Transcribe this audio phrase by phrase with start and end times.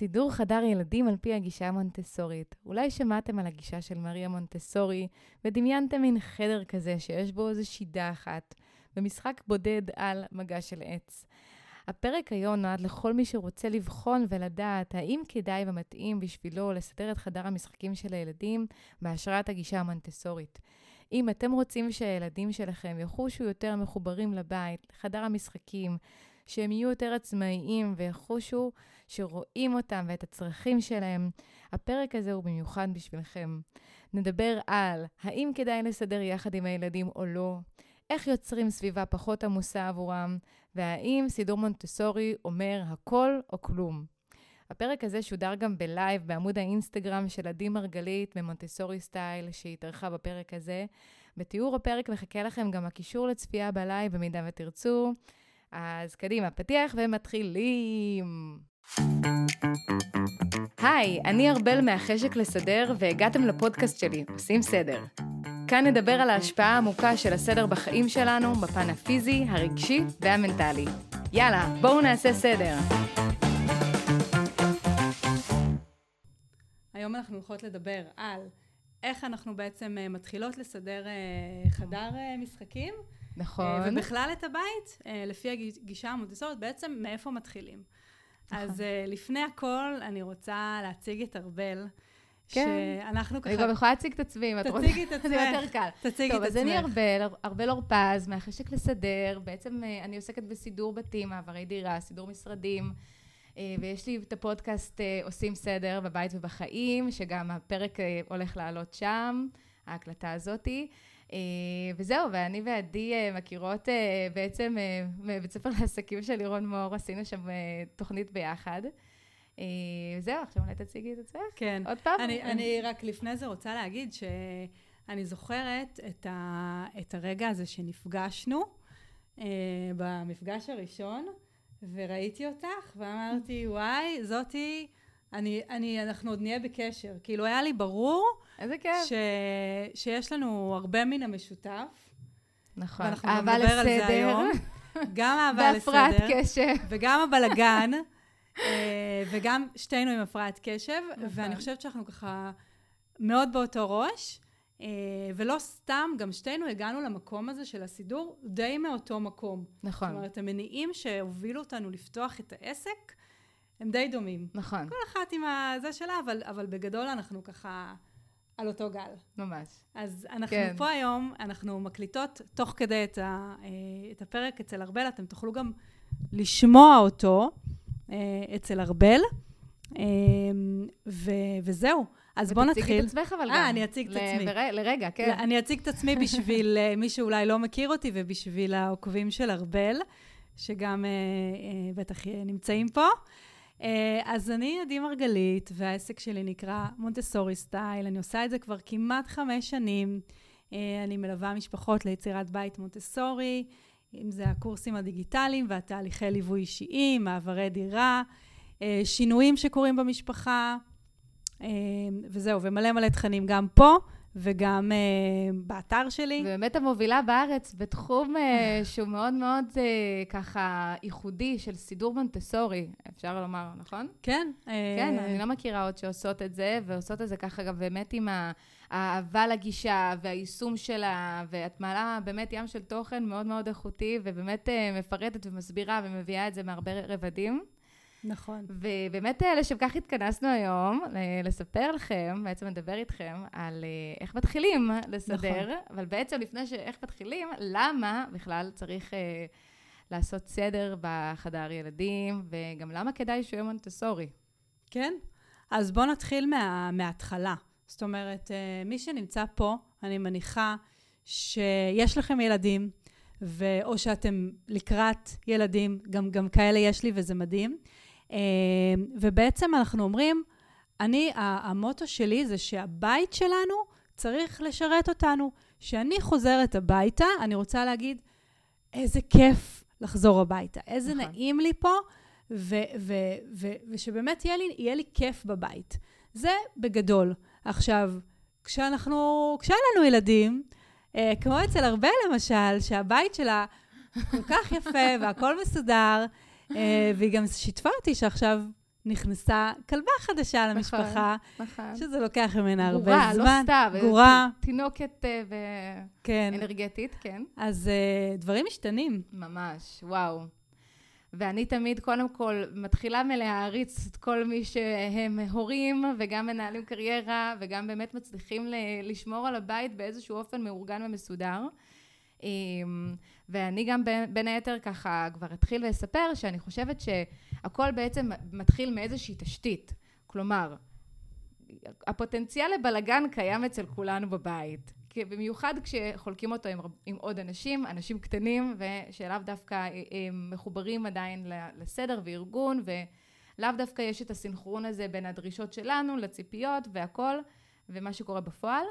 [0.00, 2.54] סידור חדר ילדים על פי הגישה המונטסורית.
[2.66, 5.08] אולי שמעתם על הגישה של מריה מונטסורי,
[5.44, 8.54] ודמיינתם מין חדר כזה שיש בו איזו שידה אחת,
[8.96, 11.24] ומשחק בודד על מגע של עץ.
[11.88, 17.46] הפרק היום נועד לכל מי שרוצה לבחון ולדעת האם כדאי ומתאים בשבילו לסדר את חדר
[17.46, 18.66] המשחקים של הילדים
[19.02, 20.58] בהשראת הגישה המונטסורית.
[21.12, 25.98] אם אתם רוצים שהילדים שלכם יחושו יותר מחוברים לבית, לחדר המשחקים,
[26.50, 28.72] שהם יהיו יותר עצמאיים ויחושו
[29.08, 31.30] שרואים אותם ואת הצרכים שלהם,
[31.72, 33.60] הפרק הזה הוא במיוחד בשבילכם.
[34.14, 37.58] נדבר על האם כדאי לסדר יחד עם הילדים או לא,
[38.10, 40.38] איך יוצרים סביבה פחות עמוסה עבורם,
[40.74, 44.04] והאם סידור מונטסורי אומר הכל או כלום.
[44.70, 50.54] הפרק הזה שודר גם ב live בעמוד האינסטגרם של עדי מרגלית במונטסורי סטייל, שהתארחה בפרק
[50.54, 50.86] הזה.
[51.36, 55.14] בתיאור הפרק מחכה לכם גם הקישור לצפייה ב live במידה ותרצו.
[55.72, 58.58] אז קדימה, פתיח ומתחילים.
[60.78, 65.04] היי, אני ארבל מהחשק לסדר, והגעתם לפודקאסט שלי, עושים סדר.
[65.68, 70.84] כאן נדבר על ההשפעה העמוקה של הסדר בחיים שלנו, בפן הפיזי, הרגשי והמנטלי.
[71.32, 72.76] יאללה, בואו נעשה סדר.
[76.94, 78.40] היום אנחנו הולכות לדבר על
[79.02, 82.94] איך אנחנו בעצם אה, מתחילות לסדר אה, חדר אה, משחקים.
[83.36, 83.82] נכון.
[83.86, 87.82] ובכלל את הבית, לפי הגישה המונטסורית, בעצם מאיפה מתחילים.
[88.46, 88.58] נכון.
[88.58, 91.86] אז לפני הכל, אני רוצה להציג את ארבל.
[92.50, 92.98] כן.
[93.02, 93.54] שאנחנו ככה...
[93.54, 94.86] אני גם יכולה להציג את עצמי, אם את רוצה.
[94.86, 95.28] תציגי את עצמך.
[95.28, 95.88] זה יותר קל.
[96.00, 96.32] תציגי את עצמך.
[96.32, 99.40] טוב, אז אני ארבל, ארבל אורפז, מהחשק לסדר.
[99.44, 102.92] בעצם אני עוסקת בסידור בתים, מעברי דירה, סידור משרדים.
[103.58, 108.94] אה, ויש לי את הפודקאסט אה, עושים סדר בבית ובחיים, שגם הפרק אה, הולך לעלות
[108.94, 109.46] שם,
[109.86, 110.88] ההקלטה הזאתי.
[111.96, 113.88] וזהו, ואני ועדי מכירות
[114.34, 114.76] בעצם
[115.18, 117.40] מבית ספר לעסקים של לירון מור, עשינו שם
[117.96, 118.82] תוכנית ביחד.
[120.20, 121.42] זהו, עכשיו אולי תציגי את עצמך.
[121.56, 121.82] כן.
[121.86, 122.20] עוד פעם?
[122.20, 128.62] אני, אני רק לפני זה רוצה להגיד שאני זוכרת את, ה, את הרגע הזה שנפגשנו
[129.96, 131.26] במפגש הראשון.
[131.92, 134.86] וראיתי אותך, ואמרתי, וואי, זאתי,
[135.32, 137.12] אני, אני, אנחנו עוד נהיה בקשר.
[137.22, 138.40] כאילו, היה לי ברור...
[138.60, 139.04] איזה כיף.
[139.04, 139.12] ש,
[139.94, 142.10] שיש לנו הרבה מן המשותף.
[142.76, 143.06] נכון.
[143.06, 143.78] ואנחנו אהבה לסדר.
[143.78, 144.50] על זה היום.
[145.12, 145.92] גם אהבה לסדר.
[145.92, 146.74] והפרעת קשב.
[146.88, 147.90] וגם הבלגן.
[148.58, 151.00] אה, וגם שתינו עם הפרעת קשב.
[151.12, 151.28] נכון.
[151.30, 152.50] ואני חושבת שאנחנו ככה
[153.20, 154.40] מאוד באותו ראש.
[154.80, 154.86] אה,
[155.34, 159.64] ולא סתם, גם שתינו הגענו למקום הזה של הסידור די מאותו מקום.
[159.82, 160.08] נכון.
[160.08, 163.12] זאת אומרת, המניעים שהובילו אותנו לפתוח את העסק,
[163.80, 164.48] הם די דומים.
[164.54, 164.88] נכון.
[164.88, 165.42] כל אחת עם
[165.80, 167.94] זה שלה, אבל, אבל בגדול אנחנו ככה
[168.60, 169.00] על אותו גל.
[169.38, 169.68] ממש.
[169.94, 170.74] אז אנחנו כן.
[170.76, 173.68] פה היום, אנחנו מקליטות תוך כדי את, ה, אה,
[174.12, 175.72] את הפרק אצל ארבל, אתם תוכלו גם
[176.32, 177.50] לשמוע אותו
[178.10, 178.16] אה,
[178.56, 179.20] אצל ארבל,
[181.06, 181.30] ו,
[181.62, 182.04] וזהו.
[182.36, 182.82] אז בוא נתחיל.
[182.82, 183.54] ותציגי את עצמך אבל גם.
[183.54, 184.46] אה, אני אציג את עצמי.
[184.72, 185.36] לרגע, כן.
[185.38, 189.96] אני אציג את עצמי בשביל אה, מי שאולי לא מכיר אותי ובשביל העוקבים של ארבל,
[190.56, 193.06] שגם אה, אה, בטח נמצאים פה.
[194.24, 198.06] אז אני עדי מרגלית, והעסק שלי נקרא מונטסורי סטייל.
[198.06, 200.20] אני עושה את זה כבר כמעט חמש שנים.
[201.04, 203.64] אני מלווה משפחות ליצירת בית מונטסורי,
[204.14, 208.22] אם זה הקורסים הדיגיטליים והתהליכי ליווי אישיים, מעברי דירה,
[209.04, 210.76] שינויים שקורים במשפחה.
[212.30, 213.96] וזהו, ומלא מלא תכנים גם פה.
[214.36, 216.40] וגם uh, באתר שלי.
[216.40, 218.40] ובאמת המובילה בארץ בתחום uh,
[218.84, 219.78] שהוא מאוד מאוד uh,
[220.28, 224.08] ככה ייחודי של סידור מונטסורי, אפשר לומר, נכון?
[224.22, 224.52] כן.
[224.64, 225.22] כן, uh...
[225.22, 228.28] אני לא מכירה עוד שעושות את זה, ועושות את זה ככה גם באמת עם
[228.90, 234.98] האהבה לגישה והיישום שלה, ואת מעלה באמת ים של תוכן מאוד מאוד איכותי, ובאמת uh,
[234.98, 237.64] מפרטת ומסבירה ומביאה את זה מהרבה רבדים.
[238.24, 238.66] נכון.
[238.68, 241.02] ובאמת אה, לשם כך התכנסנו היום,
[241.44, 243.88] לספר לכם, בעצם לדבר איתכם על אה,
[244.20, 245.74] איך מתחילים לסדר, נכון.
[245.90, 249.46] אבל בעצם לפני שאיך מתחילים, למה בכלל צריך אה,
[250.10, 254.28] לעשות סדר בחדר ילדים, וגם למה כדאי שהוא יהיה מונטסורי.
[254.90, 255.12] כן,
[255.70, 257.54] אז בואו נתחיל מה, מההתחלה.
[257.86, 258.50] זאת אומרת,
[258.86, 260.76] מי שנמצא פה, אני מניחה
[261.24, 262.90] שיש לכם ילדים,
[263.42, 263.64] ו...
[263.84, 267.78] או שאתם לקראת ילדים, גם, גם כאלה יש לי וזה מדהים.
[268.30, 268.36] אמ,
[269.14, 270.42] ובעצם אנחנו אומרים,
[271.00, 273.74] אני, המוטו שלי זה שהבית שלנו
[274.16, 275.52] צריך לשרת אותנו.
[275.78, 278.22] כשאני חוזרת הביתה, אני רוצה להגיד,
[278.92, 281.32] איזה כיף לחזור הביתה, איזה נכון.
[281.32, 281.92] נעים לי פה,
[282.50, 283.14] ו- ו-
[283.54, 285.98] ו- ושבאמת יהיה לי, יהיה לי כיף בבית.
[286.34, 287.34] זה בגדול.
[287.64, 288.12] עכשיו,
[288.64, 290.62] כשאנחנו, כשאין לנו ילדים,
[291.16, 293.66] אה, כמו אצל הרבה למשל, שהבית שלה
[294.30, 296.24] כל כך יפה והכול מסודר,
[297.16, 298.62] והיא גם שיתפה אותי שעכשיו
[299.04, 301.96] נכנסה כלבה חדשה למשפחה, נכון.
[301.96, 303.44] שזה לוקח ממנה הרבה גורה, זמן.
[303.44, 303.98] לא סתם.
[304.00, 304.48] גורה.
[304.60, 306.50] תינוקת אה, כן.
[306.52, 307.42] ואנרגטית, כן.
[307.56, 309.22] אז אה, דברים משתנים.
[309.32, 310.40] ממש, וואו.
[311.32, 317.86] ואני תמיד, קודם כל, מתחילה מלהעריץ את כל מי שהם הורים, וגם מנהלים קריירה, וגם
[317.86, 318.66] באמת מצליחים
[319.02, 321.60] לשמור על הבית באיזשהו אופן מאורגן ומסודר.
[323.48, 329.94] ואני גם בין, היתר ככה כבר אתחיל ואספר שאני חושבת שהכל בעצם מתחיל מאיזושהי תשתית.
[330.26, 330.74] כלומר,
[332.06, 334.92] הפוטנציאל לבלגן קיים אצל כולנו בבית.
[335.16, 341.46] במיוחד כשחולקים אותו עם, עם עוד אנשים, אנשים קטנים, ושלאו דווקא אה, אה, מחוברים עדיין
[341.78, 347.34] לסדר וארגון, ולאו דווקא יש את הסינכרון הזה בין הדרישות שלנו לציפיות והכל,
[347.88, 348.84] ומה שקורה בפועל.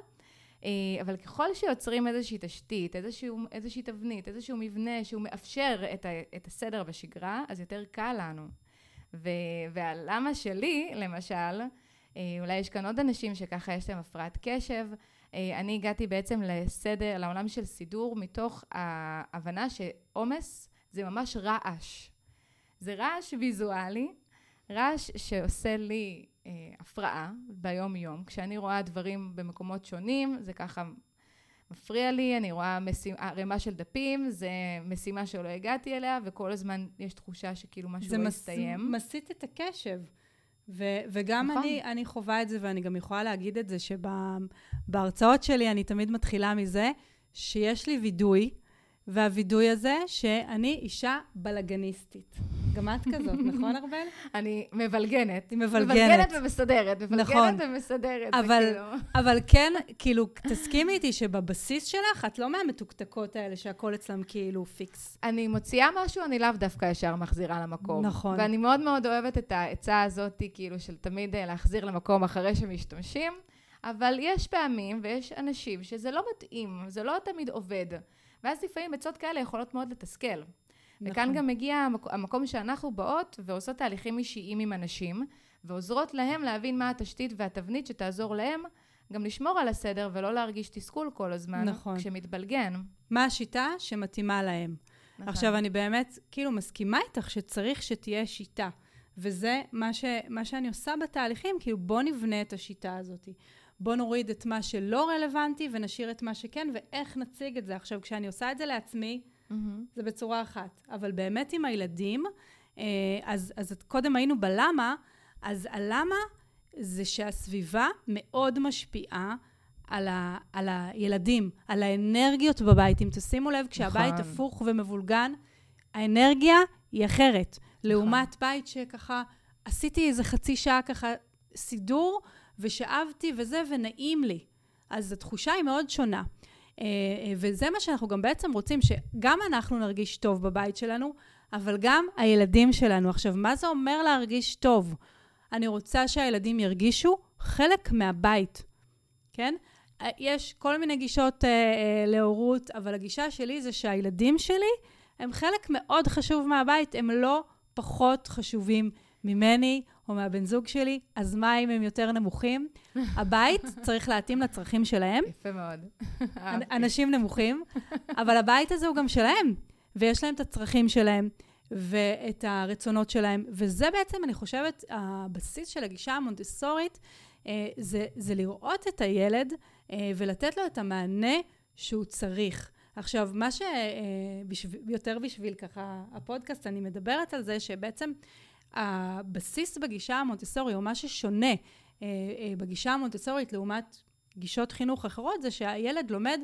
[0.65, 6.09] אה, אבל ככל שיוצרים איזושהי תשתית, איזשהו, איזושהי תבנית, איזשהו מבנה שהוא מאפשר את, ה,
[6.35, 8.47] את הסדר בשגרה, אז יותר קל לנו.
[9.13, 9.29] ו,
[9.73, 11.61] והלמה שלי, למשל,
[12.17, 14.87] אה, אולי יש כאן עוד אנשים שככה יש להם הפרעת קשב,
[15.33, 22.09] אה, אני הגעתי בעצם לסדר, לעולם של סידור, מתוך ההבנה שעומס זה ממש רעש.
[22.79, 24.13] זה רעש ויזואלי,
[24.69, 28.23] רעש שעושה לי אה, הפרעה ביום-יום.
[28.23, 30.83] כשאני רואה דברים במקומות שונים, זה ככה
[31.71, 34.49] מפריע לי, אני רואה משימה, ערימה של דפים, זה
[34.85, 38.91] משימה שלא הגעתי אליה, וכל הזמן יש תחושה שכאילו משהו זה לא מס- הסתיים.
[38.91, 40.01] מסיט את הקשב.
[40.69, 41.63] ו- וגם נכון.
[41.63, 46.11] אני, אני חווה את זה, ואני גם יכולה להגיד את זה, שבהרצאות שלי אני תמיד
[46.11, 46.91] מתחילה מזה
[47.33, 48.49] שיש לי וידוי,
[49.07, 52.35] והווידוי הזה שאני אישה בלגניסטית.
[52.75, 53.97] גם את כזאת, נכון, ארבל?
[54.35, 55.49] אני מבלגנת.
[55.49, 55.95] היא מבלגנת.
[55.95, 57.01] מבלגנת ומסדרת.
[57.01, 57.57] מבלגנת נכון.
[57.61, 58.33] ומסדרת.
[58.33, 58.85] זה אבל, כאילו...
[59.15, 65.17] אבל כן, כאילו, תסכימי איתי שבבסיס שלך את לא מהמתוקתקות האלה שהכל אצלם כאילו פיקס.
[65.23, 68.05] אני מוציאה משהו, אני לאו דווקא ישר מחזירה למקום.
[68.05, 68.39] נכון.
[68.39, 73.33] ואני מאוד מאוד אוהבת את העצה הזאת, כאילו, של תמיד אה, להחזיר למקום אחרי שמשתמשים,
[73.83, 77.85] אבל יש פעמים ויש אנשים שזה לא מתאים, זה לא תמיד עובד.
[78.43, 80.41] ואז לפעמים עצות כאלה יכולות מאוד לתסכל.
[81.01, 81.35] וכאן נכון.
[81.35, 85.25] גם מגיע המק- המקום שאנחנו באות ועושות תהליכים אישיים עם אנשים,
[85.63, 88.61] ועוזרות להם להבין מה התשתית והתבנית שתעזור להם
[89.13, 91.97] גם לשמור על הסדר ולא להרגיש תסכול כל הזמן, נכון.
[91.97, 92.73] כשמתבלגן.
[93.09, 94.75] מה השיטה שמתאימה להם.
[95.19, 95.27] נכון.
[95.33, 98.69] עכשיו, אני באמת כאילו מסכימה איתך שצריך שתהיה שיטה.
[99.17, 103.27] וזה מה, ש, מה שאני עושה בתהליכים, כאילו בוא נבנה את השיטה הזאת.
[103.79, 107.75] בוא נוריד את מה שלא רלוונטי ונשאיר את מה שכן, ואיך נציג את זה.
[107.75, 109.85] עכשיו, כשאני עושה את זה לעצמי, מהמם.
[109.95, 110.81] זה בצורה אחת.
[110.89, 112.23] אבל באמת עם הילדים,
[112.77, 112.83] אה,
[113.23, 114.95] אז, אז קודם היינו בלמה,
[115.41, 116.15] אז הלמה
[116.79, 119.35] זה שהסביבה מאוד משפיעה
[119.87, 123.01] על, ה, על הילדים, על האנרגיות בבית.
[123.01, 124.31] אם תשימו לב, כשהבית נכון.
[124.33, 125.31] הפוך ומבולגן,
[125.93, 126.57] האנרגיה
[126.91, 127.57] היא אחרת.
[127.83, 129.23] לעומת בית שככה,
[129.65, 131.13] עשיתי איזה חצי שעה ככה
[131.55, 132.21] סידור,
[132.59, 134.45] ושאבתי וזה, ונעים לי.
[134.89, 136.23] אז התחושה היא מאוד שונה.
[136.81, 141.13] אה, אה, וזה מה שאנחנו גם בעצם רוצים, שגם אנחנו נרגיש טוב בבית שלנו,
[141.53, 143.09] אבל גם הילדים שלנו.
[143.09, 144.95] עכשיו, מה זה אומר להרגיש טוב?
[145.53, 148.63] אני רוצה שהילדים ירגישו חלק מהבית,
[149.33, 149.55] כן?
[150.01, 154.73] אה, יש כל מיני גישות אה, אה, להורות, אבל הגישה שלי זה שהילדים שלי
[155.19, 157.43] הם חלק מאוד חשוב מהבית, הם לא
[157.73, 158.91] פחות חשובים
[159.23, 162.67] ממני או מהבן זוג שלי, אז מה אם הם יותר נמוכים?
[163.15, 165.79] הבית צריך להתאים לצרכים שלהם, יפה מאוד.
[166.37, 167.63] אנ- אנשים נמוכים,
[168.17, 169.53] אבל הבית הזה הוא גם שלהם,
[169.95, 171.29] ויש להם את הצרכים שלהם
[171.71, 176.99] ואת הרצונות שלהם, וזה בעצם, אני חושבת, הבסיס של הגישה המונטסורית,
[177.47, 179.53] אה, זה, זה לראות את הילד
[179.91, 181.35] אה, ולתת לו את המענה
[181.75, 182.71] שהוא צריך.
[182.95, 188.11] עכשיו, מה שיותר בשביל ככה הפודקאסט, אני מדברת על זה שבעצם
[188.73, 191.55] הבסיס בגישה המונטסורי, או מה ששונה אה, אה,
[192.57, 193.97] בגישה המונטסורית לעומת
[194.37, 196.39] גישות חינוך אחרות, זה שהילד לומד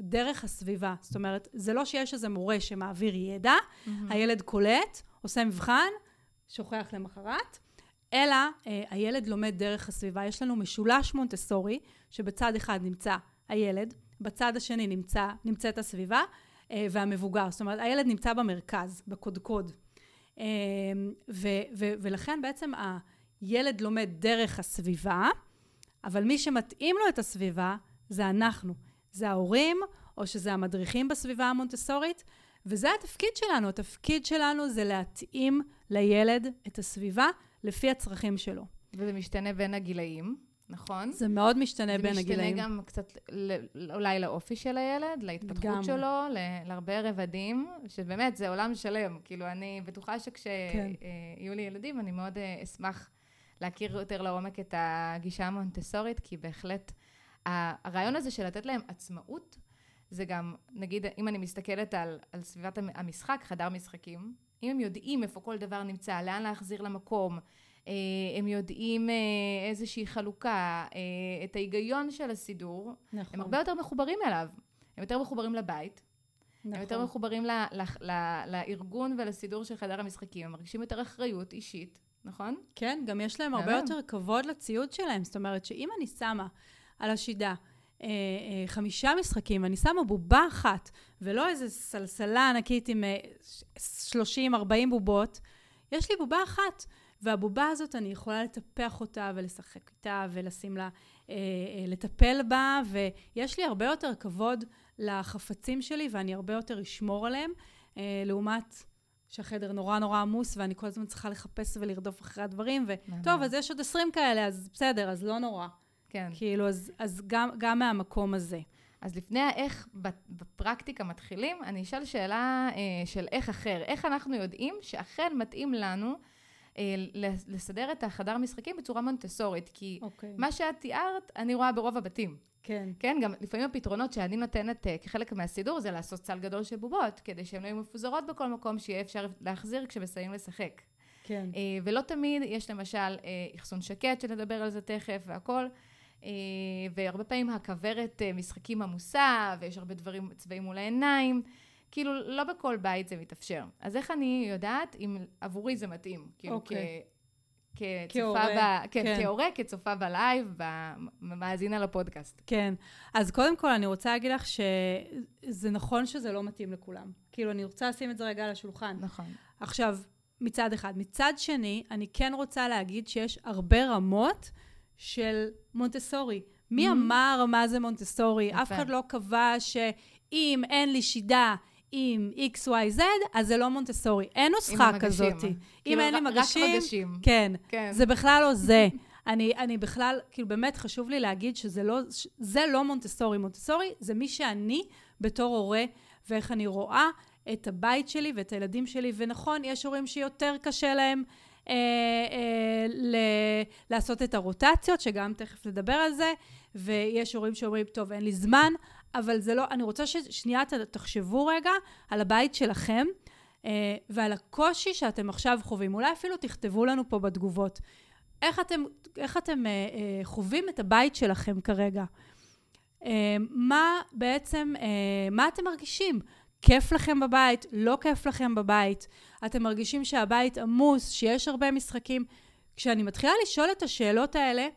[0.00, 0.94] דרך הסביבה.
[1.00, 3.54] זאת אומרת, זה לא שיש איזה מורה שמעביר ידע,
[4.08, 5.90] הילד קולט, עושה מבחן,
[6.48, 7.58] שוכח למחרת,
[8.12, 8.34] אלא
[8.66, 10.24] אה, הילד לומד דרך הסביבה.
[10.24, 11.78] יש לנו משולש מונטסורי,
[12.10, 13.16] שבצד אחד נמצא
[13.48, 16.22] הילד, בצד השני נמצא, נמצאת הסביבה,
[16.70, 17.50] אה, והמבוגר.
[17.50, 19.72] זאת אומרת, הילד נמצא במרכז, בקודקוד.
[20.38, 20.44] אה,
[21.30, 22.70] ו, ו, ולכן בעצם
[23.40, 25.28] הילד לומד דרך הסביבה,
[26.04, 27.76] אבל מי שמתאים לו את הסביבה
[28.08, 28.74] זה אנחנו.
[29.12, 29.76] זה ההורים,
[30.18, 32.24] או שזה המדריכים בסביבה המונטסורית,
[32.66, 33.68] וזה התפקיד שלנו.
[33.68, 37.26] התפקיד שלנו זה להתאים לילד את הסביבה
[37.64, 38.64] לפי הצרכים שלו.
[38.96, 40.36] וזה משתנה בין הגילאים.
[40.68, 41.12] נכון?
[41.12, 42.56] זה מאוד משתנה בין הגילאים.
[42.56, 43.12] זה משתנה גם קצת
[43.94, 45.82] אולי לאופי של הילד, להתפתחות גם.
[45.82, 46.26] שלו,
[46.64, 49.18] להרבה רבדים, שבאמת זה עולם שלם.
[49.24, 51.56] כאילו, אני בטוחה שכשיהיו כן.
[51.56, 53.10] לי ילדים, אני מאוד אה, אשמח
[53.60, 56.92] להכיר יותר לעומק את הגישה המונטסורית, כי בהחלט
[57.46, 59.58] הרעיון הזה של לתת להם עצמאות,
[60.10, 64.80] זה גם, נגיד, אם אני מסתכלת על, על סביבת המ- המשחק, חדר משחקים, אם הם
[64.80, 67.38] יודעים איפה כל דבר נמצא, לאן להחזיר למקום,
[67.88, 67.92] אה,
[68.38, 69.14] הם יודעים אה,
[69.68, 73.34] איזושהי חלוקה, אה, את ההיגיון של הסידור, נכון.
[73.34, 74.48] הם הרבה יותר מחוברים אליו.
[74.96, 76.02] הם יותר מחוברים לבית,
[76.64, 76.74] נכון.
[76.74, 78.12] הם יותר מחוברים ל, ל, ל,
[78.46, 82.56] לארגון ולסידור של חדר המשחקים, הם מרגישים יותר אחריות אישית, נכון?
[82.74, 83.72] כן, גם יש להם הרבה?
[83.72, 85.24] יותר כבוד לציוד שלהם.
[85.24, 86.46] זאת אומרת שאם אני שמה
[86.98, 87.54] על השידה
[88.02, 90.90] אה, אה, חמישה משחקים, ואני שמה בובה אחת,
[91.22, 93.16] ולא איזה סלסלה ענקית עם אה,
[94.12, 95.40] 30-40 בובות,
[95.92, 96.86] יש לי בובה אחת.
[97.22, 100.88] והבובה הזאת, אני יכולה לטפח אותה ולשחק איתה ולשים לה,
[101.30, 104.64] אה, אה, לטפל בה, ויש לי הרבה יותר כבוד
[104.98, 107.50] לחפצים שלי, ואני הרבה יותר אשמור עליהם,
[107.96, 108.74] אה, לעומת
[109.28, 113.70] שהחדר נורא נורא עמוס, ואני כל הזמן צריכה לחפש ולרדוף אחרי הדברים, וטוב, אז יש
[113.70, 115.66] עוד 20 כאלה, אז בסדר, אז לא נורא.
[116.08, 116.30] כן.
[116.34, 118.60] כאילו, אז, אז גם, גם מהמקום הזה.
[119.00, 119.88] אז לפני האיך
[120.28, 123.82] בפרקטיקה מתחילים, אני אשאל שאלה אה, של איך אחר.
[123.86, 126.14] איך אנחנו יודעים שאכן מתאים לנו
[126.78, 126.94] אה,
[127.48, 129.70] לסדר את החדר משחקים בצורה מונטסורית?
[129.74, 130.34] כי אוקיי.
[130.38, 132.36] מה שאת תיארת, אני רואה ברוב הבתים.
[132.66, 132.88] כן.
[132.98, 137.20] כן, גם לפעמים הפתרונות שאני נותנת אה, כחלק מהסידור זה לעשות סל גדול של בובות,
[137.24, 140.82] כדי שהן לא יהיו מפוזרות בכל מקום, שיהיה אפשר להחזיר כשמסיימים לשחק.
[141.24, 141.50] כן.
[141.56, 143.16] אה, ולא תמיד יש למשל אה,
[143.56, 145.66] אחסון שקט, שנדבר על זה תכף והכל.
[146.94, 151.42] והרבה פעמים הכוורת משחקים עמוסה, ויש הרבה דברים, צבעים מול העיניים.
[151.90, 153.64] כאילו, לא בכל בית זה מתאפשר.
[153.80, 156.28] אז איך אני יודעת אם עבורי זה מתאים?
[156.38, 157.02] כאילו, אוקיי.
[157.76, 158.86] כצופה ב...
[158.90, 159.18] כן, כן.
[159.22, 160.54] כהורה, כצופה בלייב,
[161.20, 162.42] במאזינה לפודקאסט.
[162.46, 162.74] כן.
[163.14, 167.12] אז קודם כל, אני רוצה להגיד לך שזה נכון שזה לא מתאים לכולם.
[167.32, 168.96] כאילו, אני רוצה לשים את זה רגע על השולחן.
[169.00, 169.24] נכון.
[169.60, 169.98] עכשיו,
[170.40, 170.92] מצד אחד.
[170.96, 174.50] מצד שני, אני כן רוצה להגיד שיש הרבה רמות
[174.96, 176.42] של מונטסורי.
[176.70, 176.92] מי Mhm.
[176.92, 178.44] אמר מה זה מונטסורי?
[178.44, 178.62] יפה.
[178.62, 181.54] אף אחד לא קבע שאם אין לי שידה
[181.98, 183.02] עם XYZ,
[183.34, 184.26] אז זה לא מונטסורי.
[184.34, 184.98] אין נוסחה.
[185.00, 185.44] כזאת.
[185.44, 185.52] אם
[185.84, 187.12] כאילו, אין לי מגשים, רק מגשים.
[187.22, 187.52] כן.
[187.68, 187.90] כן.
[187.92, 188.88] זה בכלל לא זה.
[189.26, 191.98] אני, אני בכלל, כאילו באמת חשוב לי להגיד שזה לא,
[192.38, 193.38] זה לא מונטסורי.
[193.38, 194.82] מונטסורי זה מי שאני
[195.20, 195.84] בתור הורה,
[196.30, 197.08] ואיך אני רואה
[197.52, 199.12] את הבית שלי ואת הילדים שלי.
[199.16, 201.22] ונכון, יש הורים שיותר קשה להם
[201.68, 203.16] אה, אה, ל,
[203.90, 206.32] לעשות את הרוטציות, שגם תכף נדבר על זה,
[206.74, 208.72] ויש הורים שאומרים, טוב, אין לי זמן,
[209.18, 211.70] אבל זה לא, אני רוצה ששנייה תחשבו רגע
[212.10, 213.06] על הבית שלכם.
[213.64, 215.94] אה, ועל הקושי שאתם עכשיו חווים.
[215.94, 217.80] אולי אפילו תכתבו לנו פה בתגובות.
[218.42, 218.84] איך אתם,
[219.16, 222.04] איך אתם אה, אה, חווים את הבית שלכם כרגע?
[223.04, 226.20] אה, מה בעצם, אה, מה אתם מרגישים?
[226.62, 227.66] כיף לכם בבית?
[227.72, 229.08] לא כיף לכם בבית?
[229.46, 232.24] אתם מרגישים שהבית עמוס, שיש הרבה משחקים?
[232.76, 234.68] כשאני מתחילה לשאול את השאלות האלה,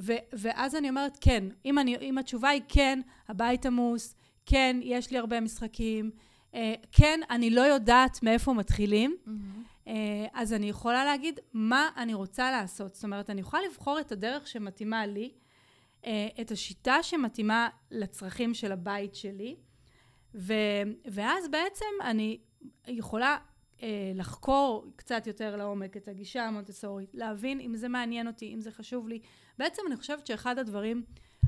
[0.00, 4.14] ו- ואז אני אומרת, כן, אם, אני, אם התשובה היא כן, הבית עמוס,
[4.46, 6.10] כן, יש לי הרבה משחקים,
[6.54, 9.62] אה, כן, אני לא יודעת מאיפה מתחילים, מהמם.
[9.86, 12.94] אה, אז אני יכולה להגיד מה אני רוצה לעשות.
[12.94, 15.32] זאת אומרת, אני יכולה לבחור את הדרך שמתאימה לי,
[16.06, 19.56] אה, את השיטה שמתאימה לצרכים של הבית שלי,
[20.34, 20.54] ו,
[21.04, 22.38] ואז בעצם אני
[22.86, 23.38] יכולה
[23.82, 28.70] אה, לחקור קצת יותר לעומק את הגישה המונטסורית, להבין אם זה מעניין אותי, אם זה
[28.70, 29.20] חשוב לי.
[29.60, 31.02] בעצם אני חושבת שאחד הדברים...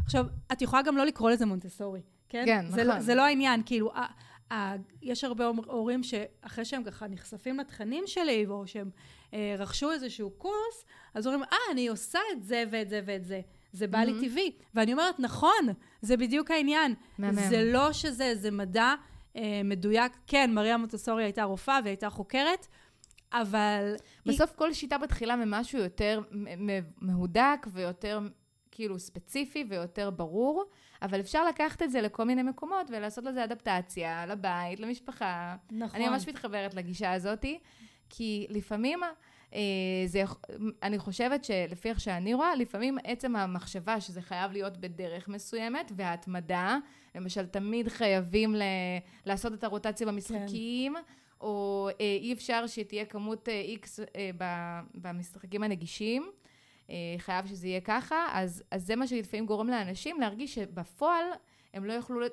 [0.05, 2.43] עכשיו, את יכולה גם לא לקרוא לזה מונטסורי, כן?
[2.47, 2.97] כן, זה נכון.
[2.97, 4.13] לא, זה לא העניין, כאילו, ה-
[4.55, 8.91] ה- יש הרבה הורים שאחרי שהם ככה נחשפים לתכנים שלי, או שהם
[9.35, 13.41] אה, רכשו איזשהו קורס, אז אומרים, אה, אני עושה את זה ואת זה ואת זה.
[13.73, 14.29] זה בא לי מהמם.
[14.29, 14.53] טבעי.
[14.75, 15.67] ואני אומרת, נכון,
[16.03, 16.95] זה בדיוק העניין.
[17.19, 17.39] מהמם.
[17.51, 18.95] זה לא שזה איזה מדע
[19.37, 20.13] אה, מדויק.
[20.27, 22.67] כן, מריה מוטסורי הייתה רופאה והייתה חוקרת,
[23.33, 23.95] אבל...
[24.25, 26.21] היא- בסוף כל שיטה מתחילה ממשהו יותר
[27.01, 28.21] מהודק ויותר
[28.71, 30.65] כאילו ספציפי ויותר ברור,
[31.03, 35.57] אבל אפשר לקחת את זה לכל מיני מקומות ולעשות לזה אדפטציה, לבית, למשפחה.
[35.71, 36.01] נכון.
[36.01, 37.59] אני ממש מתחברת לגישה הזאתי,
[38.09, 39.01] כי לפעמים,
[39.55, 39.59] אה,
[40.07, 40.23] זה,
[40.83, 46.79] אני חושבת שלפי איך שאני רואה, לפעמים עצם המחשבה שזה חייב להיות בדרך מסוימת, וההתמדה,
[47.15, 48.63] למשל, תמיד חייבים ל-
[49.27, 50.95] לעשות את הרוטציה במשחקים,
[51.43, 56.31] או אה, אי אפשר שתהיה כמות אה, איקס אה, ב- במשחקים הנגישים.
[56.91, 61.25] אה, חייב שזה יהיה ככה, אז, אז זה מה שלפעמים גורם לאנשים להרגיש שבפועל
[61.75, 62.29] הם לא יוכלו, אה,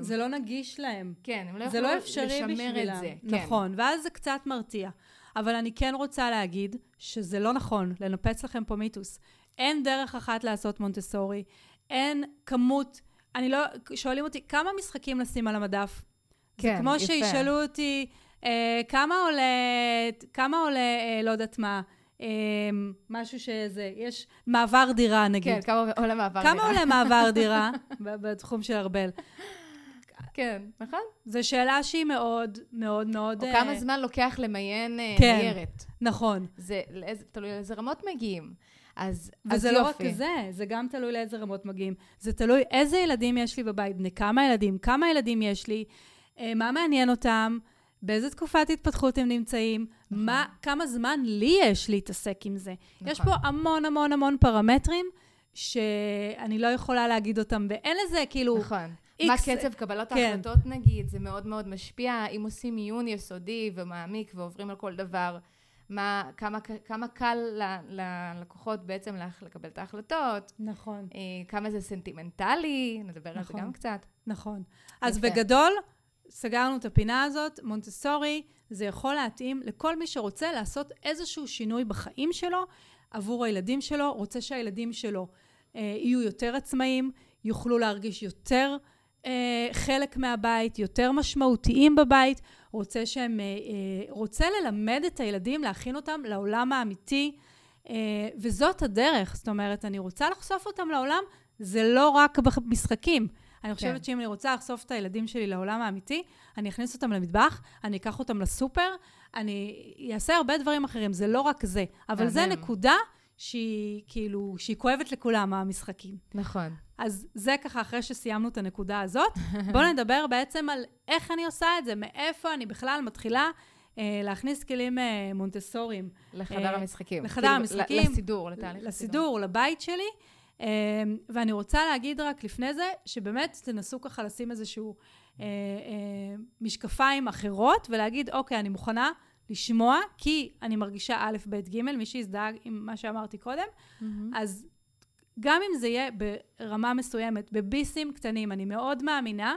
[0.00, 1.14] זה לא נגיש להם.
[1.22, 2.92] כן, הם לא יוכלו לא לשמר.
[2.94, 3.14] את זה.
[3.30, 3.36] כן.
[3.36, 4.90] נכון, ואז זה קצת מרתיע.
[5.36, 9.18] אבל אני כן רוצה להגיד שזה לא נכון, לנפץ לכם פה מיתוס.
[9.58, 11.44] אין דרך אחת לעשות מונטסורי,
[11.90, 13.00] אין כמות,
[13.34, 13.58] אני לא,
[13.94, 16.02] שואלים אותי, כמה משחקים לשים על המדף?
[16.58, 17.06] כן, זה כמו יפה.
[17.06, 18.16] שישאלו אותי, אה,
[18.88, 19.42] כמה עולה,
[20.34, 21.80] כמה עולה, אה, לא יודעת מה,
[22.20, 22.26] אה,
[23.10, 25.54] משהו שזה, יש מעבר דירה נגיד.
[25.54, 26.52] כן, כמה עולה מעבר דירה.
[26.54, 29.10] כמה עולה מעבר דירה בתחום של ארבל?
[30.34, 31.00] כן, נכון.
[31.24, 33.42] זו שאלה שהיא מאוד מאוד מאוד...
[33.42, 35.36] או אה, כמה זמן לוקח למיין אה, כן.
[35.36, 35.84] ניירת.
[36.00, 36.46] נכון.
[36.56, 38.54] זה לאיזה- תלוי לאיזה רמות מגיעים.
[38.96, 40.14] אז וזה אז לא רק יופי.
[40.14, 41.94] זה, זה גם תלוי לאיזה רמות מגיעים.
[42.18, 45.84] זה תלוי איזה ילדים יש לי בבית, בני כמה ילדים, כמה ילדים יש לי,
[46.38, 47.58] אה, מה מעניין אותם,
[48.06, 52.74] באיזה תקופת התפתחות הם נמצאים, מה, כמה זמן לי יש להתעסק עם זה.
[53.06, 53.32] יש נכון.
[53.32, 55.06] פה המון המון המון פרמטרים
[55.54, 58.58] שאני לא יכולה להגיד אותם, ואין לזה כאילו...
[58.58, 58.94] נכון.
[59.22, 60.18] X- מה קצב קבלת כן.
[60.18, 62.26] ההחלטות נגיד, זה מאוד מאוד משפיע.
[62.26, 65.38] אם עושים מיון יסודי ומעמיק ועוברים על כל דבר,
[65.88, 71.08] מה, כמה, כמה קל ל- ללקוחות בעצם לקבל את ההחלטות, נכון.
[71.14, 73.60] אה, כמה זה סנטימנטלי, נדבר על זה נכון.
[73.60, 74.06] גם קצת.
[74.26, 74.62] נכון.
[75.00, 75.30] אז יפה.
[75.30, 75.72] בגדול,
[76.30, 82.32] סגרנו את הפינה הזאת, מונטסורי, זה יכול להתאים לכל מי שרוצה לעשות איזשהו שינוי בחיים
[82.32, 82.66] שלו
[83.10, 85.26] עבור הילדים שלו, רוצה שהילדים שלו
[85.76, 87.10] אה, יהיו יותר עצמאיים,
[87.44, 88.76] יוכלו להרגיש יותר
[89.26, 92.40] אה, חלק מהבית, יותר משמעותיים בבית,
[92.72, 97.36] רוצה שהם, אה, אה, רוצה ללמד את הילדים, להכין אותם לעולם האמיתי,
[97.90, 97.94] אה,
[98.38, 99.36] וזאת הדרך.
[99.36, 101.22] זאת אומרת, אני רוצה לחשוף אותם לעולם,
[101.58, 103.28] זה לא רק במשחקים.
[103.64, 104.02] אני חושבת כן.
[104.02, 106.22] שאם אני רוצה לחשוף את הילדים שלי לעולם האמיתי,
[106.58, 108.90] אני אכניס אותם למטבח, אני אקח אותם לסופר,
[109.34, 111.84] אני אעשה הרבה דברים אחרים, זה לא רק זה.
[112.08, 112.46] אבל זה.
[112.46, 112.94] נקודה
[113.36, 116.16] שהיא כאילו, שהיא כואבת לכולם, המשחקים.
[116.34, 116.74] נכון.
[116.98, 119.32] אז זה ככה, אחרי שסיימנו את הנקודה הזאת,
[119.72, 123.50] בואו נדבר בעצם על איך אני עושה את זה, מאיפה אני בכלל מתחילה
[123.98, 126.08] אה, להכניס כלים אה, מונטסוריים.
[126.34, 127.24] לחדר אה, המשחקים.
[127.24, 128.88] לחדר כאילו, המשחקים, לסידור, לתהליך הסידור.
[128.88, 130.10] לסידור, לבית שלי.
[130.60, 134.96] אה, ואני רוצה להגיד רק לפני זה, שבאמת תנסו ככה לשים איזשהו
[135.40, 139.10] אה, אה, משקפיים אחרות, ולהגיד, אוקיי, אני מוכנה
[139.50, 143.66] לשמוע, כי אני מרגישה א', ב', ג', מי שהזדהה עם מה שאמרתי קודם,
[144.00, 144.34] מהמם.
[144.34, 144.66] אז
[145.40, 146.10] גם אם זה יהיה
[146.58, 149.56] ברמה מסוימת, בביסים קטנים, אני מאוד מאמינה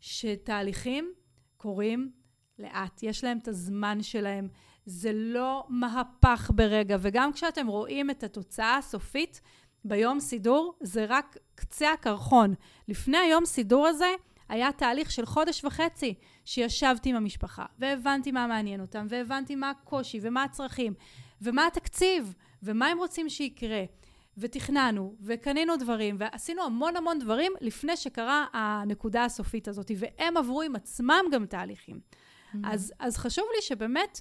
[0.00, 1.12] שתהליכים
[1.56, 2.10] קורים
[2.58, 3.02] לאט.
[3.02, 4.48] יש להם את הזמן שלהם.
[4.86, 9.40] זה לא מהפך ברגע, וגם כשאתם רואים את התוצאה הסופית
[9.84, 12.54] ביום סידור, זה רק קצה הקרחון.
[12.88, 14.14] לפני היום סידור הזה,
[14.48, 16.14] היה תהליך של חודש וחצי
[16.44, 20.94] שישבתי עם המשפחה, והבנתי מה מעניין אותם, והבנתי מה הקושי, ומה הצרכים,
[21.42, 23.84] ומה התקציב, ומה הם רוצים שיקרה.
[24.38, 30.76] ותכננו, וקנינו דברים, ועשינו המון המון דברים לפני שקרה הנקודה הסופית הזאת, והם עברו עם
[30.76, 32.00] עצמם גם תהליכים.
[32.64, 34.20] אז, אז חשוב לי שבאמת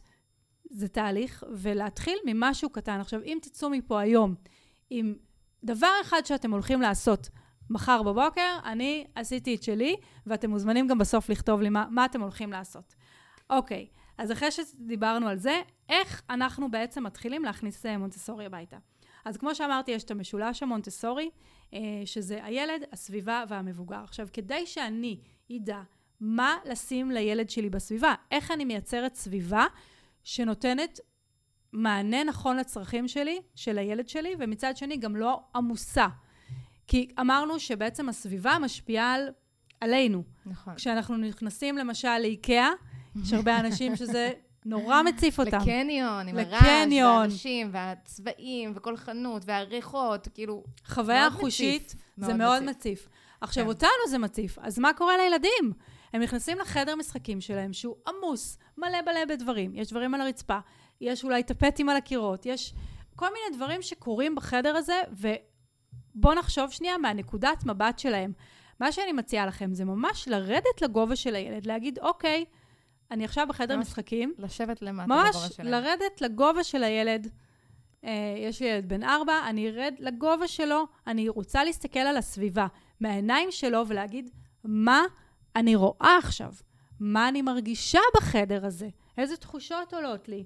[0.69, 2.99] זה תהליך, ולהתחיל ממשהו קטן.
[2.99, 4.35] עכשיו, אם תצאו מפה היום
[4.89, 5.15] עם
[5.63, 7.29] דבר אחד שאתם הולכים לעשות
[7.69, 9.95] מחר בבוקר, אני עשיתי את שלי,
[10.27, 12.95] ואתם מוזמנים גם בסוף לכתוב לי מה, מה אתם הולכים לעשות.
[13.49, 18.77] אוקיי, אז אחרי שדיברנו על זה, איך אנחנו בעצם מתחילים להכניס מונטסורי הביתה?
[19.25, 21.29] אז כמו שאמרתי, יש את המשולש המונטסורי,
[21.73, 24.03] אה, שזה הילד, הסביבה והמבוגר.
[24.03, 25.19] עכשיו, כדי שאני
[25.55, 25.81] אדע
[26.19, 29.65] מה לשים לילד שלי בסביבה, איך אני מייצרת סביבה
[30.23, 30.99] שנותנת
[31.73, 36.07] מענה נכון לצרכים שלי, של הילד שלי, ומצד שני גם לא עמוסה.
[36.87, 39.29] כי אמרנו שבעצם הסביבה משפיעה על,
[39.81, 40.23] עלינו.
[40.45, 40.75] נכון.
[40.75, 42.69] כשאנחנו נכנסים למשל לאיקאה,
[43.23, 44.31] יש הרבה אנשים שזה
[44.65, 45.57] נורא מציף אותם.
[45.57, 47.17] לקניון, עם הרעש, לקניון.
[47.17, 50.63] והאנשים, והצבעים, וכל חנות, והריחות, כאילו...
[50.85, 51.99] חוויה חושית, מציף.
[52.17, 52.99] זה מאוד מאוד מציף.
[52.99, 53.09] מציף.
[53.41, 53.69] עכשיו, כן.
[53.69, 55.73] אותנו זה מציף, אז מה קורה לילדים?
[56.13, 59.75] הם נכנסים לחדר משחקים שלהם, שהוא עמוס, מלא מלא בדברים.
[59.75, 60.59] יש דברים על הרצפה,
[61.01, 62.73] יש אולי טפטים על הקירות, יש
[63.15, 68.33] כל מיני דברים שקורים בחדר הזה, ובואו נחשוב שנייה מהנקודת מבט שלהם.
[68.79, 72.45] מה שאני מציעה לכם זה ממש לרדת לגובה של הילד, להגיד, אוקיי,
[73.11, 75.67] אני עכשיו בחדר ממש משחקים, לשבת למטה ממש בגובה שלהם.
[75.67, 77.27] לרדת לגובה של הילד.
[78.03, 82.67] אה, יש לי ילד בן ארבע, אני ארד לגובה שלו, אני רוצה להסתכל על הסביבה
[82.99, 84.29] מהעיניים שלו ולהגיד,
[84.63, 85.01] מה
[85.55, 86.53] אני רואה עכשיו?
[86.99, 88.89] מה אני מרגישה בחדר הזה?
[89.17, 90.43] איזה תחושות עולות לי?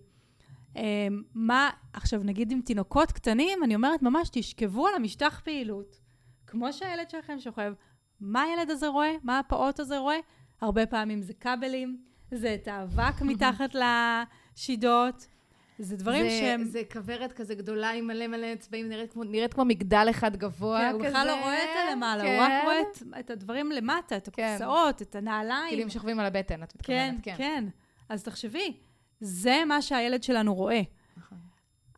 [0.78, 6.00] אה, מה, עכשיו נגיד עם תינוקות קטנים, אני אומרת ממש, תשכבו על המשטח פעילות,
[6.48, 7.74] כמו שהילד שלכם שוכב.
[8.20, 9.16] מה הילד הזה רואה?
[9.24, 10.18] מה הפעוט הזה רואה?
[10.62, 11.98] הרבה פעמים זה כבלים,
[12.32, 15.28] זה את האבק מתחת לשידות,
[15.80, 16.64] זה דברים זה, שהם...
[16.64, 20.80] זה כוורת כזה גדולה עם מלא מלא צבעים, נראית כמו, נראית כמו מגדל אחד גבוה
[20.80, 20.98] כן, כזה.
[20.98, 24.44] הוא בכלל לא רואה את הלמעלה, הוא רק רואה את, את הדברים למטה, את כן.
[24.44, 25.70] הקופסאות, את הנעליים.
[25.70, 27.66] כאילו הם שוכבים על הבטן, את כן, מתכוונת, כן, כן.
[28.10, 28.74] אז תחשבי,
[29.24, 30.82] זה מה שהילד שלנו רואה.
[31.18, 31.38] נכון.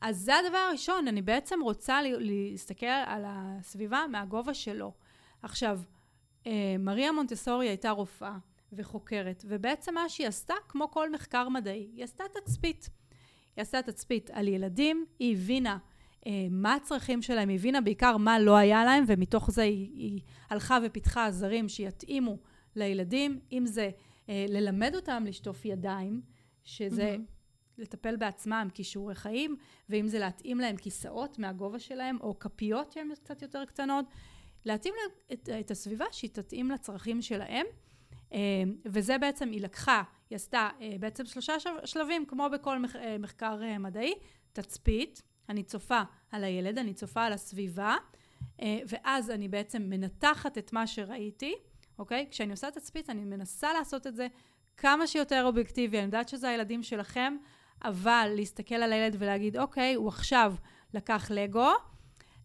[0.01, 4.93] אז זה הדבר הראשון, אני בעצם רוצה להסתכל על הסביבה מהגובה שלו.
[5.41, 5.79] עכשיו,
[6.47, 8.37] אה, מריה מונטסורי הייתה רופאה
[8.73, 12.89] וחוקרת, ובעצם מה שהיא עשתה, כמו כל מחקר מדעי, היא עשתה תצפית.
[13.55, 15.77] היא עשתה תצפית על ילדים, היא הבינה
[16.27, 20.21] אה, מה הצרכים שלהם, היא הבינה בעיקר מה לא היה להם, ומתוך זה היא, היא
[20.49, 22.37] הלכה ופיתחה עזרים שיתאימו
[22.75, 23.89] לילדים, אם זה
[24.29, 26.21] אה, ללמד אותם לשטוף ידיים,
[26.65, 27.15] שזה.
[27.77, 29.55] לטפל בעצמם כישורי חיים,
[29.89, 34.05] ואם זה להתאים להם כיסאות מהגובה שלהם, או כפיות שהן קצת יותר קטנות,
[34.65, 37.65] להתאים להם את, את הסביבה שהיא תתאים לצרכים שלהם.
[38.33, 38.39] אה,
[38.85, 41.53] וזה בעצם, היא לקחה, היא עשתה אה, בעצם שלושה
[41.85, 44.13] שלבים, כמו בכל אה, מחקר מדעי,
[44.53, 46.01] תצפית, אני צופה
[46.31, 47.95] על הילד, אני צופה על הסביבה,
[48.61, 51.55] ואז אני בעצם מנתחת את מה שראיתי,
[51.99, 52.27] אוקיי?
[52.31, 54.27] כשאני עושה תצפית, אני מנסה לעשות את זה
[54.77, 55.97] כמה שיותר אובייקטיבי.
[55.97, 57.35] אני יודעת שזה הילדים שלכם,
[57.83, 60.53] אבל להסתכל על הילד ולהגיד, אוקיי, הוא עכשיו
[60.93, 61.71] לקח לגו,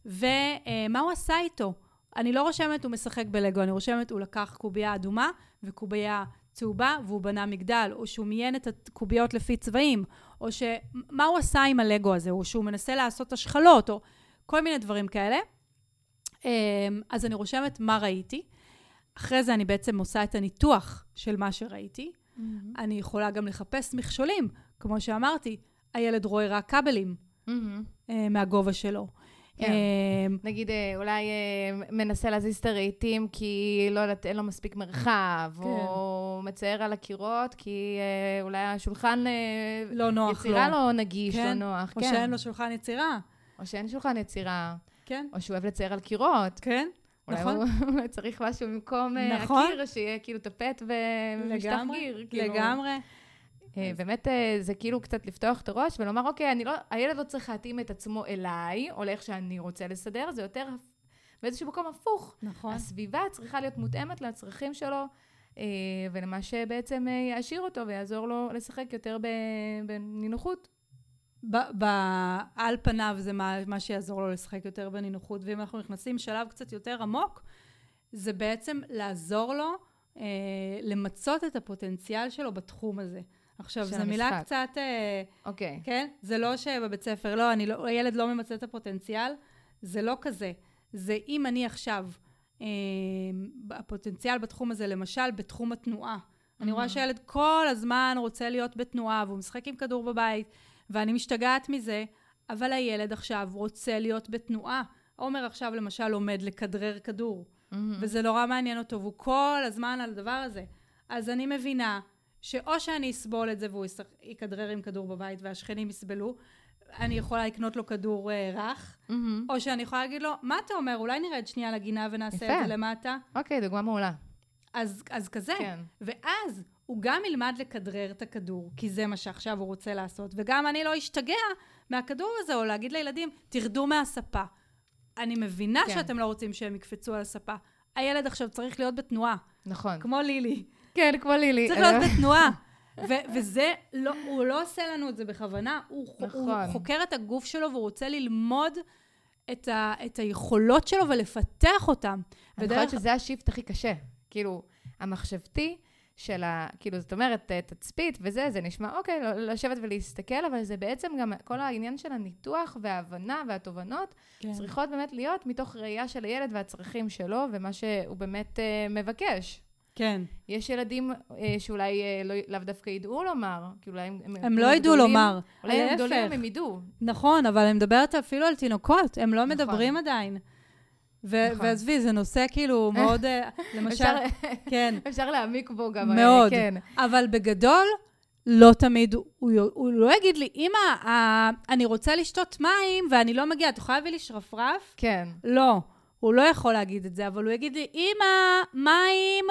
[0.06, 1.74] ומה הוא עשה איתו?
[2.16, 5.30] אני לא רושמת הוא משחק בלגו, אני רושמת הוא לקח קובייה אדומה
[5.62, 10.04] וקובייה צהובה והוא בנה מגדל, או שהוא מיין את הקוביות לפי צבעים,
[10.40, 10.62] או ש...
[11.10, 14.00] מה הוא עשה עם הלגו הזה, או שהוא מנסה לעשות השחלות, או
[14.46, 15.36] כל מיני דברים כאלה.
[16.44, 16.50] אמ,
[17.10, 18.42] אז אני רושמת מה ראיתי.
[19.14, 22.12] אחרי זה אני בעצם עושה את הניתוח של מה שראיתי.
[22.36, 22.40] Mhm.
[22.78, 24.48] אני יכולה גם לחפש מכשולים,
[24.80, 25.56] כמו שאמרתי,
[25.94, 27.14] הילד רואה רק כבלים
[27.48, 27.50] Mhm.
[28.10, 29.06] אה, מהגובה שלו.
[29.56, 29.72] כן.
[29.72, 33.54] אמ, נגיד, אה, אולי אה, מנסה להזיז את הרהיטים כי
[33.90, 35.62] לא יודעת, אין לו מספיק מרחב, כן.
[35.62, 39.32] או מצייר על הקירות כי אה, אולי השולחן, אה,
[39.94, 40.50] לא נוח לו.
[40.50, 41.58] יצירה לא נגיש, כן.
[41.58, 41.92] לא נוח.
[41.96, 42.10] או כן.
[42.10, 43.18] שאין לו שולחן יצירה.
[43.58, 46.60] או שאין שולחן יצירה, כן, או שהוא אוהב לצייר על קירות.
[46.62, 46.88] כן,
[47.30, 47.56] אולי נכון.
[47.56, 49.64] הוא אולי צריך משהו במקום אה, נכון.
[49.72, 52.26] הקיר, שיהיה כאילו טפט ומשטח גיר.
[52.30, 52.54] כאילו.
[52.54, 52.90] לגמרי.
[53.76, 57.24] אה, באמת אה, זה כאילו קצת לפתוח את הראש ולומר, אוקיי, אני לא, הילד לא
[57.24, 60.68] צריך להתאים את עצמו אליי, או לאיך שאני רוצה לסדר, זה יותר
[61.42, 62.36] באיזשהו מקום הפוך.
[62.42, 62.72] נכון.
[62.72, 65.04] הסביבה צריכה להיות מותאמת לצרכים שלו,
[66.12, 69.16] ולמה שבעצם יעשיר אותו ויעזור לו לשחק יותר
[69.86, 70.68] בנינוחות.
[71.44, 76.18] ב- ב- על פניו זה מה, מה שיעזור לו לשחק יותר בנינוחות, ואם אנחנו נכנסים
[76.18, 77.42] שלב קצת יותר עמוק,
[78.12, 79.72] זה בעצם לעזור לו
[80.16, 80.22] אה,
[80.82, 83.20] למצות את הפוטנציאל שלו בתחום הזה.
[83.58, 84.40] עכשיו, זו מילה.
[84.44, 85.80] קצת, אה, אוקיי.
[85.84, 86.08] כן?
[86.22, 89.32] זה לא שבבית ספר, לא, אני לא, הילד לא ממצה את הפוטנציאל,
[89.82, 90.52] זה לא כזה.
[90.92, 92.06] זה אם אני עכשיו,
[92.60, 92.66] אה,
[93.70, 96.18] הפוטנציאל בתחום הזה, למשל, בתחום התנועה.
[96.60, 96.88] אני רואה.
[96.88, 100.48] שהילד כל הזמן רוצה להיות בתנועה, והוא משחק עם כדור בבית,
[100.90, 102.04] ואני משתגעת מזה,
[102.50, 104.82] אבל הילד עכשיו רוצה להיות בתנועה.
[105.16, 107.96] עומר עכשיו למשל לומד לכדרר כדור, מהמם.
[108.00, 110.64] וזה נורא מעניין אותו, והוא כל הזמן על הדבר הזה.
[111.08, 112.00] אז אני מבינה
[112.40, 113.86] שאו שאני אסבול את זה והוא
[114.22, 116.36] יכדרר עם כדור בבית והשכנים יסבלו,
[116.98, 119.46] אני יכולה לקנות לו כדור אה, רך, מהמם.
[119.50, 122.54] או שאני יכולה להגיד לו, מה אתה אומר, אולי נרד שנייה לגינה ונעשה יפה.
[122.60, 123.16] את זה למטה?
[123.36, 124.12] אוקיי, דוגמה מעולה.
[124.74, 125.54] אז, אז כזה.
[125.58, 125.78] כן.
[126.00, 130.66] ואז הוא גם ילמד לכדרר את הכדור, כי זה מה שעכשיו הוא רוצה לעשות, וגם
[130.66, 131.34] אני לא אשתגע
[131.90, 134.42] מהכדור הזה, או להגיד לילדים, תרדו מהספה.
[135.18, 135.94] אני מבינה כן.
[135.94, 137.54] שאתם לא רוצים שהם יקפצו על הספה.
[137.96, 140.00] הילד עכשיו צריך להיות בתנועה, נכון.
[140.00, 140.64] כמו לילי.
[140.94, 141.68] כן, כמו לילי.
[141.68, 142.50] צריך להיות בתנועה.
[143.08, 146.40] ו- וזה, לא, הוא לא עושה לנו את זה בכוונה, הוא, נכון.
[146.48, 146.72] הוא.
[146.72, 148.72] חוקר את הגוף שלו והוא רוצה ללמוד
[149.52, 152.20] את, ה- את היכולות שלו ולפתח אותם.
[152.58, 153.92] אני חושבת שזה השיפט הכי קשה.
[154.30, 154.62] כאילו,
[155.00, 155.78] המחשבתי
[156.20, 156.66] של ה...
[156.80, 161.12] כאילו, זאת אומרת, אה, תצפית וזה, זה נשמע, אוקיי, לא- לשבת ולהסתכל, אבל זה בעצם
[161.20, 164.52] גם כל העניין של הניתוח וההבנה והתובנות, כן.
[164.52, 169.60] צריכות באמת להיות מתוך ראייה של הילד והצרכים שלו, ומה שהוא באמת אה, מבקש.
[169.94, 170.22] כן.
[170.48, 174.36] יש ילדים אה, שאולי אה, לא, לאו דווקא ידעו לומר, כאילו אולי הם...
[174.42, 175.38] הם לא ידעו לומר.
[175.64, 175.94] אולי הם.
[175.94, 176.80] גדולים, הם ידעו.
[177.00, 179.48] נכון, אבל אני מדברת אפילו על תינוקות, הם לא נכון.
[179.48, 180.38] מדברים עדיין.
[181.24, 181.66] ו- נכון.
[181.66, 184.16] ועזבי, זה נושא כאילו מאוד, אה, למשל, אפשר,
[184.66, 186.16] כן, אפשר להעמיק בו גם.
[186.16, 186.50] מאוד.
[186.50, 186.74] כן.
[186.98, 187.86] אבל בגדול,
[188.46, 189.24] לא תמיד, הוא,
[189.74, 193.98] הוא לא יגיד לי, אמא, אה, אני רוצה לשתות מים ואני לא מגיעה, את יכולה
[193.98, 194.94] להביא לי שרפרף?
[194.96, 195.28] כן.
[195.44, 195.76] לא,
[196.20, 198.24] הוא לא יכול להגיד את זה, אבל הוא יגיד לי, אמא,
[198.74, 199.44] מים,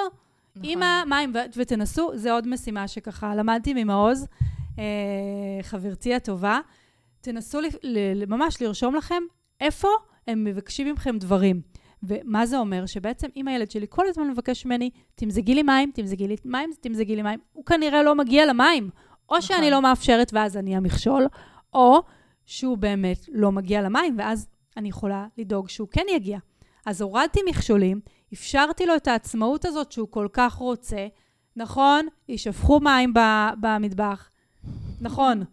[0.55, 0.69] נכון.
[0.69, 4.27] אמא, מים, ו- ותנסו, זה עוד משימה שככה למדתי ממעוז,
[4.79, 4.83] אה,
[5.61, 6.59] חברתי הטובה.
[7.21, 9.23] תנסו ל- ל- ממש לרשום לכם
[9.61, 9.87] איפה
[10.29, 11.61] הם מבקשים מכם דברים.
[12.03, 12.85] ומה זה אומר?
[12.85, 17.15] שבעצם אם הילד שלי כל הזמן מבקש ממני, תמזגי לי מים, תמזגי לי מים, תמזגי
[17.15, 18.89] לי מים, הוא כנראה לא מגיע למים.
[19.29, 19.41] או נכון.
[19.41, 21.27] שאני לא מאפשרת ואז אני המכשול,
[21.73, 22.01] או
[22.45, 26.39] שהוא באמת לא מגיע למים, ואז אני יכולה לדאוג שהוא כן יגיע.
[26.85, 27.99] אז הורדתי מכשולים,
[28.33, 31.07] אפשרתי לו את העצמאות הזאת שהוא כל כך רוצה.
[31.55, 33.13] נכון, יישפכו מים
[33.61, 34.29] במטבח,
[35.01, 35.43] נכון.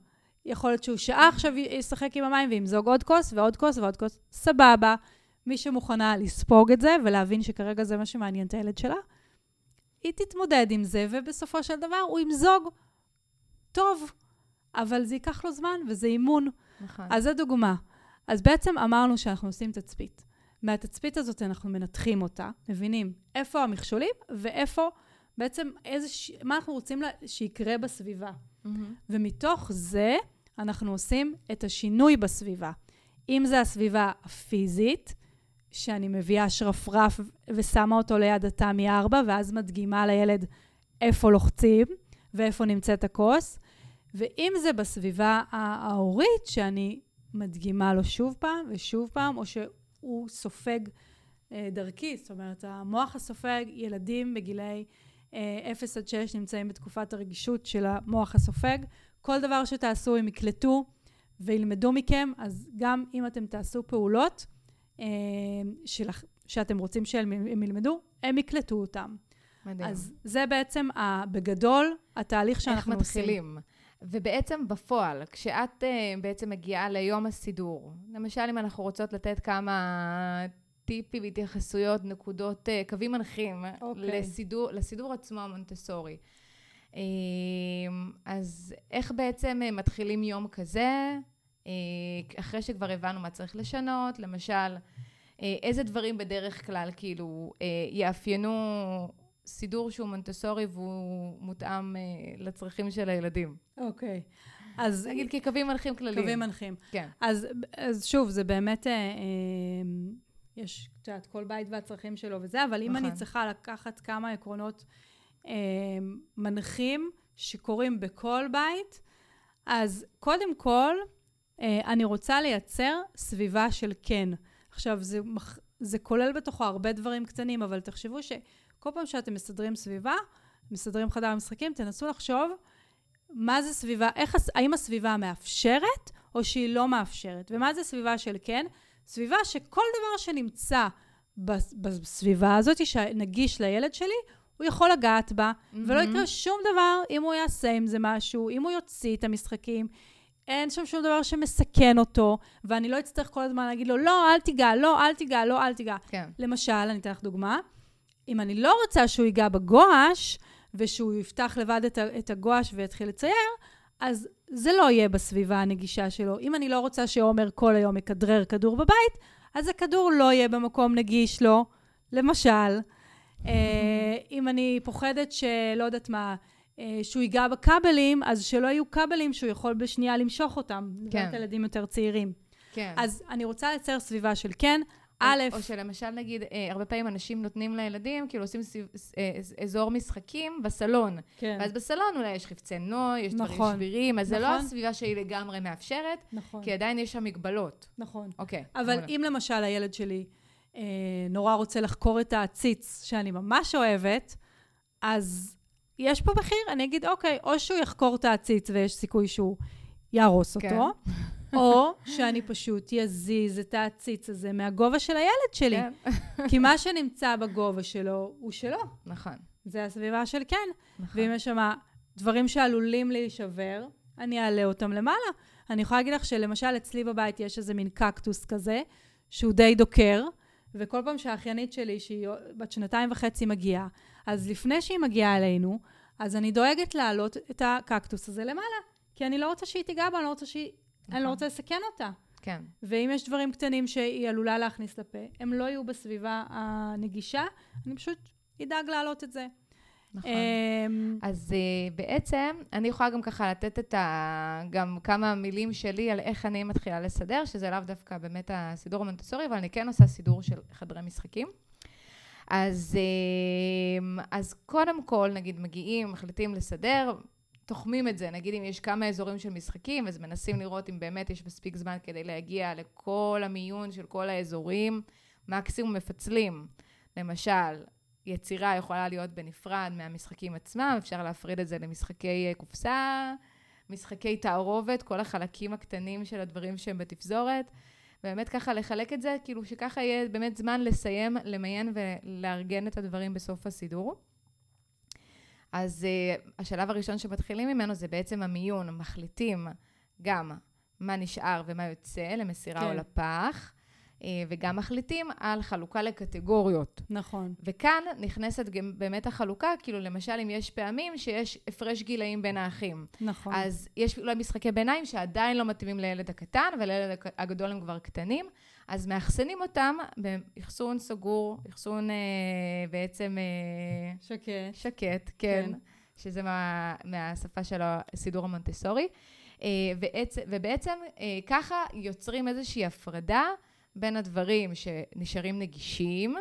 [0.46, 4.18] יכול להיות שהוא שעה עכשיו ישחק עם המים וימזוג עוד כוס ועוד כוס ועוד כוס.
[4.32, 4.94] סבבה.
[5.46, 8.94] מי שמוכנה לספוג את זה ולהבין שכרגע זה מה שמעניין את הילד שלה,
[10.02, 12.68] היא תתמודד עם זה, ובסופו של דבר הוא ימזוג
[13.72, 14.12] טוב,
[14.74, 16.48] אבל זה ייקח לו זמן וזה אימון.
[16.80, 17.06] נכון.
[17.10, 17.74] אז זו דוגמה.
[18.26, 20.24] אז בעצם אמרנו שאנחנו עושים תצפית.
[20.62, 24.88] מהתצפית הזאת אנחנו מנתחים אותה, מבינים איפה המכשולים ואיפה
[25.38, 26.32] בעצם איזה, ש...
[26.44, 27.08] מה אנחנו רוצים לה...
[27.26, 28.30] שיקרה בסביבה.
[28.64, 28.94] מהמם.
[29.10, 30.16] ומתוך זה
[30.58, 32.72] אנחנו עושים את השינוי בסביבה.
[33.28, 35.14] אם זה הסביבה הפיזית,
[35.70, 40.44] שאני מביאה שרפרף ושמה אותו ליד התמי 4, ואז מדגימה לילד
[41.00, 41.86] איפה לוחצים
[42.34, 43.58] ואיפה נמצאת הכוס,
[44.14, 47.00] ואם זה בסביבה הה- ההורית, שאני
[47.34, 50.80] מדגימה לו שוב פעם ושוב פעם, או שהוא סופג
[51.52, 54.84] אה, דרכי, זאת אומרת, המוח הסופג, ילדים בגילאי
[55.34, 58.78] אה, 0 עד 6 נמצאים בתקופת הרגישות של המוח הסופג.
[59.26, 60.84] כל דבר שתעשו הם יקלטו
[61.40, 64.46] וילמדו מכם, אז גם אם אתם תעשו פעולות
[65.00, 65.06] אה,
[65.84, 69.16] שלך, שאתם רוצים שהם הם ילמדו, הם יקלטו אותם.
[69.66, 69.90] מדהים.
[69.90, 73.22] אז זה בעצם, ה, בגדול, התהליך איך שאנחנו עושים.
[73.22, 73.58] מתחילים?
[74.02, 80.46] ובעצם בפועל, כשאת uh, בעצם מגיעה ליום הסידור, למשל אם אנחנו רוצות לתת כמה
[80.84, 84.20] טיפים, התייחסויות, נקודות, uh, קווים מנחים אוקיי.
[84.20, 86.16] לסידור, לסידור עצמו המונטסורי.
[86.96, 86.98] Um,
[88.24, 91.18] אז איך בעצם uh, מתחילים יום כזה,
[91.64, 91.68] uh,
[92.36, 97.52] אחרי שכבר הבנו מה צריך לשנות, למשל, uh, איזה דברים בדרך כלל כאילו
[97.92, 98.52] יאפיינו
[99.46, 101.96] סידור שהוא מונטסורי והוא מותאם
[102.38, 103.56] לצרכים של הילדים.
[103.78, 104.22] אוקיי.
[104.78, 106.20] אז נגיד כקווים מנחים כלליים.
[106.20, 106.74] קווים מנחים.
[106.90, 107.08] כן.
[107.20, 109.12] אז, אז שוב, זה באמת, אה, אה,
[110.56, 113.16] יש, את יודעת, כל בית והצרכים שלו וזה, אבל אם אני נכון.
[113.16, 115.05] צריכה לקחת כמה עקרונות אה,
[116.36, 119.00] מנחים שקורים בכל בית,
[119.66, 120.94] אז קודם כל,
[121.60, 124.28] אה, אני רוצה לייצר סביבה של כן.
[124.70, 129.76] עכשיו, זה, מח- זה כולל בתוכו הרבה דברים קטנים, אבל תחשבו שכל פעם שאתם מסדרים
[129.76, 130.14] סביבה,
[130.70, 132.50] מסדרים חדר משחקים, תנסו לחשוב
[133.30, 137.50] מה זה סביבה, איך, האם הסביבה מאפשרת או שהיא לא מאפשרת.
[137.54, 138.66] ומה זה סביבה של כן?
[139.06, 140.88] סביבה שכל דבר שנמצא
[141.38, 144.14] בס- בסביבה הזאת, שנגיש לילד שלי,
[144.56, 146.10] הוא יכול לגעת בה, ולא מהמם.
[146.10, 149.88] יקרה שום דבר אם הוא יעשה עם זה משהו, אם הוא יוציא את המשחקים.
[150.48, 154.40] אין שם שום דבר שמסכן אותו, ואני לא אצטרך כל הזמן להגיד לו, לא, אל
[154.40, 155.96] תיגע, לא, אל תיגע, לא, אל תיגע.
[156.08, 156.24] כן.
[156.38, 157.58] למשל, אני אתן לך דוגמה,
[158.28, 160.38] אם אני לא רוצה שהוא ייגע בגואש,
[160.74, 163.32] ושהוא יפתח לבד את, את הגואש ויתחיל לצייר,
[164.00, 166.38] אז זה לא יהיה בסביבה הנגישה שלו.
[166.38, 169.22] אם אני לא רוצה שעומר כל היום יכדרר כדור בבית,
[169.54, 171.64] אז הכדור לא יהיה במקום נגיש לו,
[172.12, 172.78] למשל.
[173.48, 176.34] אה, אם אני פוחדת שלא יודעת מה,
[176.78, 180.90] אה, שהוא ייגע בכבלים, אז שלא יהיו כבלים שהוא יכול בשנייה למשוך אותם.
[181.10, 181.28] כן.
[181.28, 182.32] על ילדים יותר צעירים.
[182.72, 182.94] כן.
[182.96, 184.80] אז אני רוצה לייצר סביבה של כן.
[185.20, 188.86] א', או שלמשל, נגיד, אה, הרבה פעמים אנשים נותנים לילדים, כאילו עושים סביב,
[189.18, 191.18] אה, אז- אזור משחקים בסלון.
[191.36, 193.74] כן, ואז בסלון אולי יש חפצי נוי, יש דברים נכון.
[193.74, 194.64] שבירים, אז זה לא נכון.
[194.66, 197.86] הסביבה שהיא לגמרי מאפשרת, נכון, כי עדיין יש שם מגבלות.
[197.98, 198.30] נכון.
[198.38, 198.64] אוקיי.
[198.74, 199.00] אבל.
[199.08, 200.24] אם למשל הילד שלי
[201.30, 204.36] נורא רוצה לחקור את העציץ, שאני ממש אוהבת,
[205.02, 205.56] אז
[205.98, 209.56] יש פה מחיר, אני אגיד, אוקיי, או שהוא יחקור את העציץ ויש סיכוי שהוא
[210.12, 210.78] יהרוס כן.
[210.78, 210.92] אותו,
[211.56, 215.76] או שאני פשוט יזיז את העציץ הזה מהגובה של הילד שלי.
[215.76, 215.92] כן.
[216.50, 218.78] כי מה שנמצא בגובה שלו, הוא שלו.
[219.06, 219.32] נכון.
[219.64, 220.56] זה הסביבה של כן.
[220.98, 221.20] נכון.
[221.20, 221.72] ואם יש שם
[222.16, 223.86] דברים שעלולים להישבר,
[224.18, 225.26] אני אעלה אותם למעלה.
[225.70, 228.82] אני יכולה להגיד לך שלמשל אצלי בבית יש איזה מין קקטוס כזה,
[229.30, 230.24] שהוא די דוקר,
[230.78, 233.88] וכל פעם שהאחיינית שלי, שהיא בת שנתיים וחצי, מגיעה,
[234.26, 235.78] אז לפני שהיא מגיעה אלינו,
[236.18, 238.76] אז אני דואגת להעלות את הקקטוס הזה למעלה.
[239.14, 240.72] כי אני לא רוצה שהיא תיגע בה, אני לא רוצה שהיא...
[241.08, 241.30] אני לא נכון.
[241.30, 242.10] רוצה לסכן אותה.
[242.42, 242.62] כן.
[242.82, 247.44] ואם יש דברים קטנים שהיא עלולה להכניס לפה, הם לא יהיו בסביבה הנגישה,
[247.86, 248.18] אני פשוט
[248.62, 249.46] אדאג להעלות את זה.
[250.16, 250.30] נכון.
[250.30, 254.62] אמ, אז uh, בעצם, אני יכולה גם ככה לתת את ה...
[254.70, 259.46] גם כמה מילים שלי על איך אני מתחילה לסדר, שזה לאו דווקא באמת הסידור המונטסורי,
[259.46, 261.48] אבל אני כן עושה סידור של חדרי משחקים.
[262.48, 267.14] אז, uh, אז קודם כל, נגיד, מגיעים, מחליטים לסדר,
[267.66, 268.30] תוחמים את זה.
[268.30, 271.96] נגיד, אם יש כמה אזורים של משחקים, אז מנסים לראות אם באמת יש מספיק זמן
[272.02, 275.02] כדי להגיע לכל המיון של כל האזורים.
[275.48, 276.66] מקסימום מפצלים.
[277.16, 277.84] למשל,
[278.26, 283.34] יצירה יכולה להיות בנפרד מהמשחקים עצמם, אפשר להפריד את זה למשחקי אה, קופסה,
[283.90, 287.70] משחקי תערובת, כל החלקים הקטנים של הדברים שהם בתפזורת.
[288.24, 293.34] באמת ככה לחלק את זה, כאילו שככה יהיה באמת זמן לסיים, למיין ולארגן את הדברים
[293.34, 294.20] בסוף הסידור.
[295.72, 298.90] אז uh, השלב הראשון שמתחילים ממנו זה בעצם המיון.
[298.90, 299.68] מחליטים
[300.22, 300.58] גם
[301.00, 302.86] מה נשאר ומה יוצא למסירה כן.
[302.86, 303.72] או לפח.
[304.24, 307.02] אה, וגם מחליטים על חלוקה לקטגוריות.
[307.10, 307.54] נכון.
[307.64, 313.06] וכאן נכנסת גם באמת החלוקה, כאילו למשל אם יש פעמים שיש הפרש גילאים בין האחים.
[313.20, 313.54] נכון.
[313.56, 318.46] אז יש אולי משחקי ביניים שעדיין לא מתאימים לילד הקטן, ולילד הגדול הם כבר קטנים,
[318.88, 322.16] אז מאחסנים אותם באחסון סגור, אחסון אה,
[322.90, 323.36] בעצם...
[323.38, 324.50] אה, שקט.
[324.72, 325.66] שקט, כן.
[325.72, 325.78] כן.
[326.16, 329.08] שזה מה, מהשפה של הסידור המונטסורי.
[329.62, 333.44] אה, ובעצם, ובעצם אה, ככה יוצרים איזושהי הפרדה.
[333.96, 336.36] בין הדברים שנשארים נגישים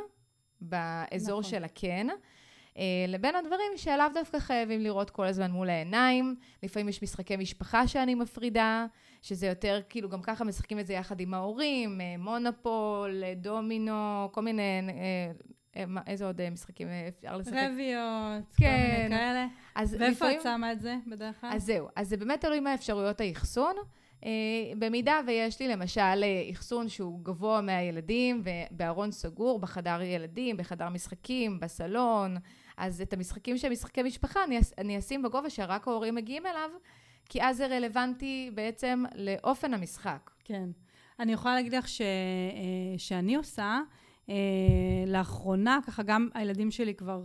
[0.62, 1.52] באזור נכון.
[1.52, 2.08] של הקן,
[2.78, 6.36] אה, לבין הדברים שלאו דווקא חייבים לראות כל הזמן מול העיניים.
[6.64, 8.86] לפעמים יש משחקי משפחה שאני מפרידה,
[9.22, 14.30] שזה יותר, כאילו, גם ככה משחקים את זה יחד עם ההורים, אה, מונופול, אה, דומינו,
[14.32, 14.82] כל מיני...
[16.08, 17.54] איזה עוד משחקים אפשר לשחק?
[17.54, 18.96] רביות, כן.
[18.96, 19.48] כל מיני כאלה.
[19.76, 20.38] ואיפה לפעמים...
[20.38, 21.50] את שמה את זה בדרך כלל?
[21.54, 23.76] אז זהו, אז זה באמת תלוי מה אפשרויות האחסון.
[24.26, 24.32] אה,
[24.80, 31.60] במידה ויש לי למשל אה, אחסון שהוא גבוה מהילדים ובארון סגור, בחדר ילדים, בחדר משחקים,
[31.60, 32.38] בסלון,
[32.78, 36.70] אז את המשחקים שהם משחקי משפחה אני, אני אשים בגובה שרק ההורים מגיעים אליו,
[37.30, 40.32] כי אז זה רלוונטי בעצם לאופן המשחק.
[40.44, 40.70] כן.
[41.20, 43.80] אני יכולה להגיד לך ש, אה, שאני עושה,
[45.08, 47.22] לאחרונה, ככה גם הילדים שלי כבר...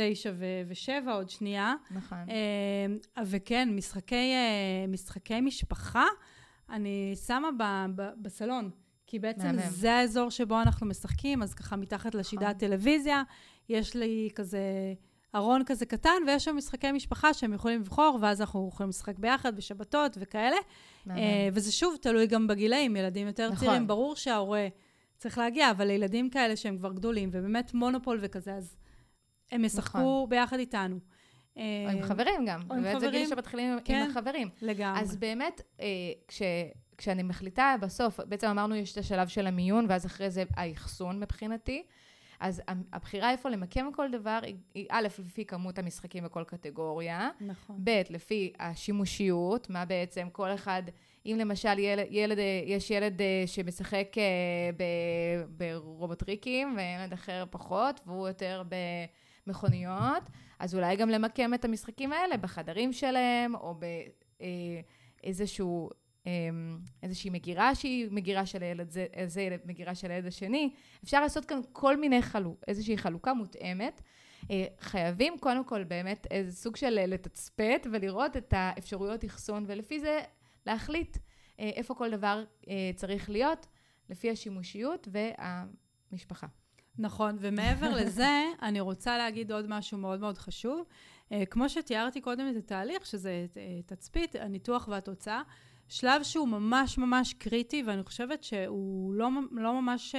[0.00, 0.32] תשע
[0.68, 1.74] ושבע עוד שנייה.
[1.90, 2.18] נכון.
[2.26, 6.04] Uh, וכן, משחקי, uh, משחקי משפחה,
[6.70, 8.70] אני שמה ב- ב- בסלון.
[9.06, 9.70] כי בעצם מהמם.
[9.70, 12.58] זה האזור שבו אנחנו משחקים, אז ככה מתחת לשידת נכון.
[12.58, 13.22] טלוויזיה,
[13.68, 14.60] יש לי כזה
[15.34, 19.56] ארון כזה קטן, ויש שם משחקי משפחה שהם יכולים לבחור, ואז אנחנו יכולים לשחק ביחד
[19.56, 20.56] בשבתות וכאלה.
[21.06, 21.10] Uh,
[21.52, 23.58] וזה שוב תלוי גם בגילאים, ילדים יותר נכון.
[23.58, 24.68] צעירים, ברור שההורה
[25.18, 28.76] צריך להגיע, אבל לילדים כאלה שהם כבר גדולים, ובאמת מונופול וכזה, אז
[29.50, 30.28] הם ישחקו נכון.
[30.28, 30.98] ביחד איתנו.
[31.56, 32.60] או עם חברים גם.
[32.70, 33.00] או עם חברים.
[33.00, 34.48] זה גיל שמתחילים כן, עם החברים.
[34.62, 35.00] לגמרי.
[35.00, 35.86] אז באמת, אה,
[36.28, 36.42] כש,
[36.98, 41.82] כשאני מחליטה בסוף, בעצם אמרנו יש את השלב של המיון, ואז אחרי זה האחסון מבחינתי.
[42.40, 44.38] אז הבחירה איפה למקם כל דבר
[44.74, 47.30] היא א', לפי כמות המשחקים בכל קטגוריה.
[47.40, 47.76] נכון.
[47.84, 50.82] ב', לפי השימושיות, מה בעצם כל אחד,
[51.26, 54.70] אם למשל ילד, ילד יש ילד אה, שמשחק אה,
[55.48, 58.74] ברובוטריקים, וילד אחר פחות, והוא יותר ב...
[59.48, 60.22] מכוניות,
[60.58, 63.74] אז אולי גם למקם את המשחקים האלה בחדרים שלהם, או
[65.22, 65.90] באיזשהו...
[66.26, 70.70] אמ, איזושהי מגירה שהיא מגירה של הילד זה, זה ילד, מגירה של הילד השני.
[71.04, 74.00] אפשר לעשות כאן כל מיני חלוק, איזושהי חלוקה מותאמת.
[74.50, 80.20] אה, חייבים קודם כל באמת איזה סוג של לתצפת ולראות את האפשרויות אחסון, ולפי זה
[80.66, 81.16] להחליט
[81.60, 83.66] אה, איפה כל דבר אה, צריך להיות,
[84.10, 86.46] לפי השימושיות והמשפחה.
[86.98, 90.84] נכון, ומעבר לזה, אני רוצה להגיד עוד משהו מאוד מאוד חשוב.
[91.28, 95.42] Uh, כמו שתיארתי קודם את התהליך, שזה uh, תצפית, הניתוח והתוצאה,
[95.88, 100.18] שלב שהוא ממש ממש קריטי, ואני חושבת שהוא לא, לא ממש uh,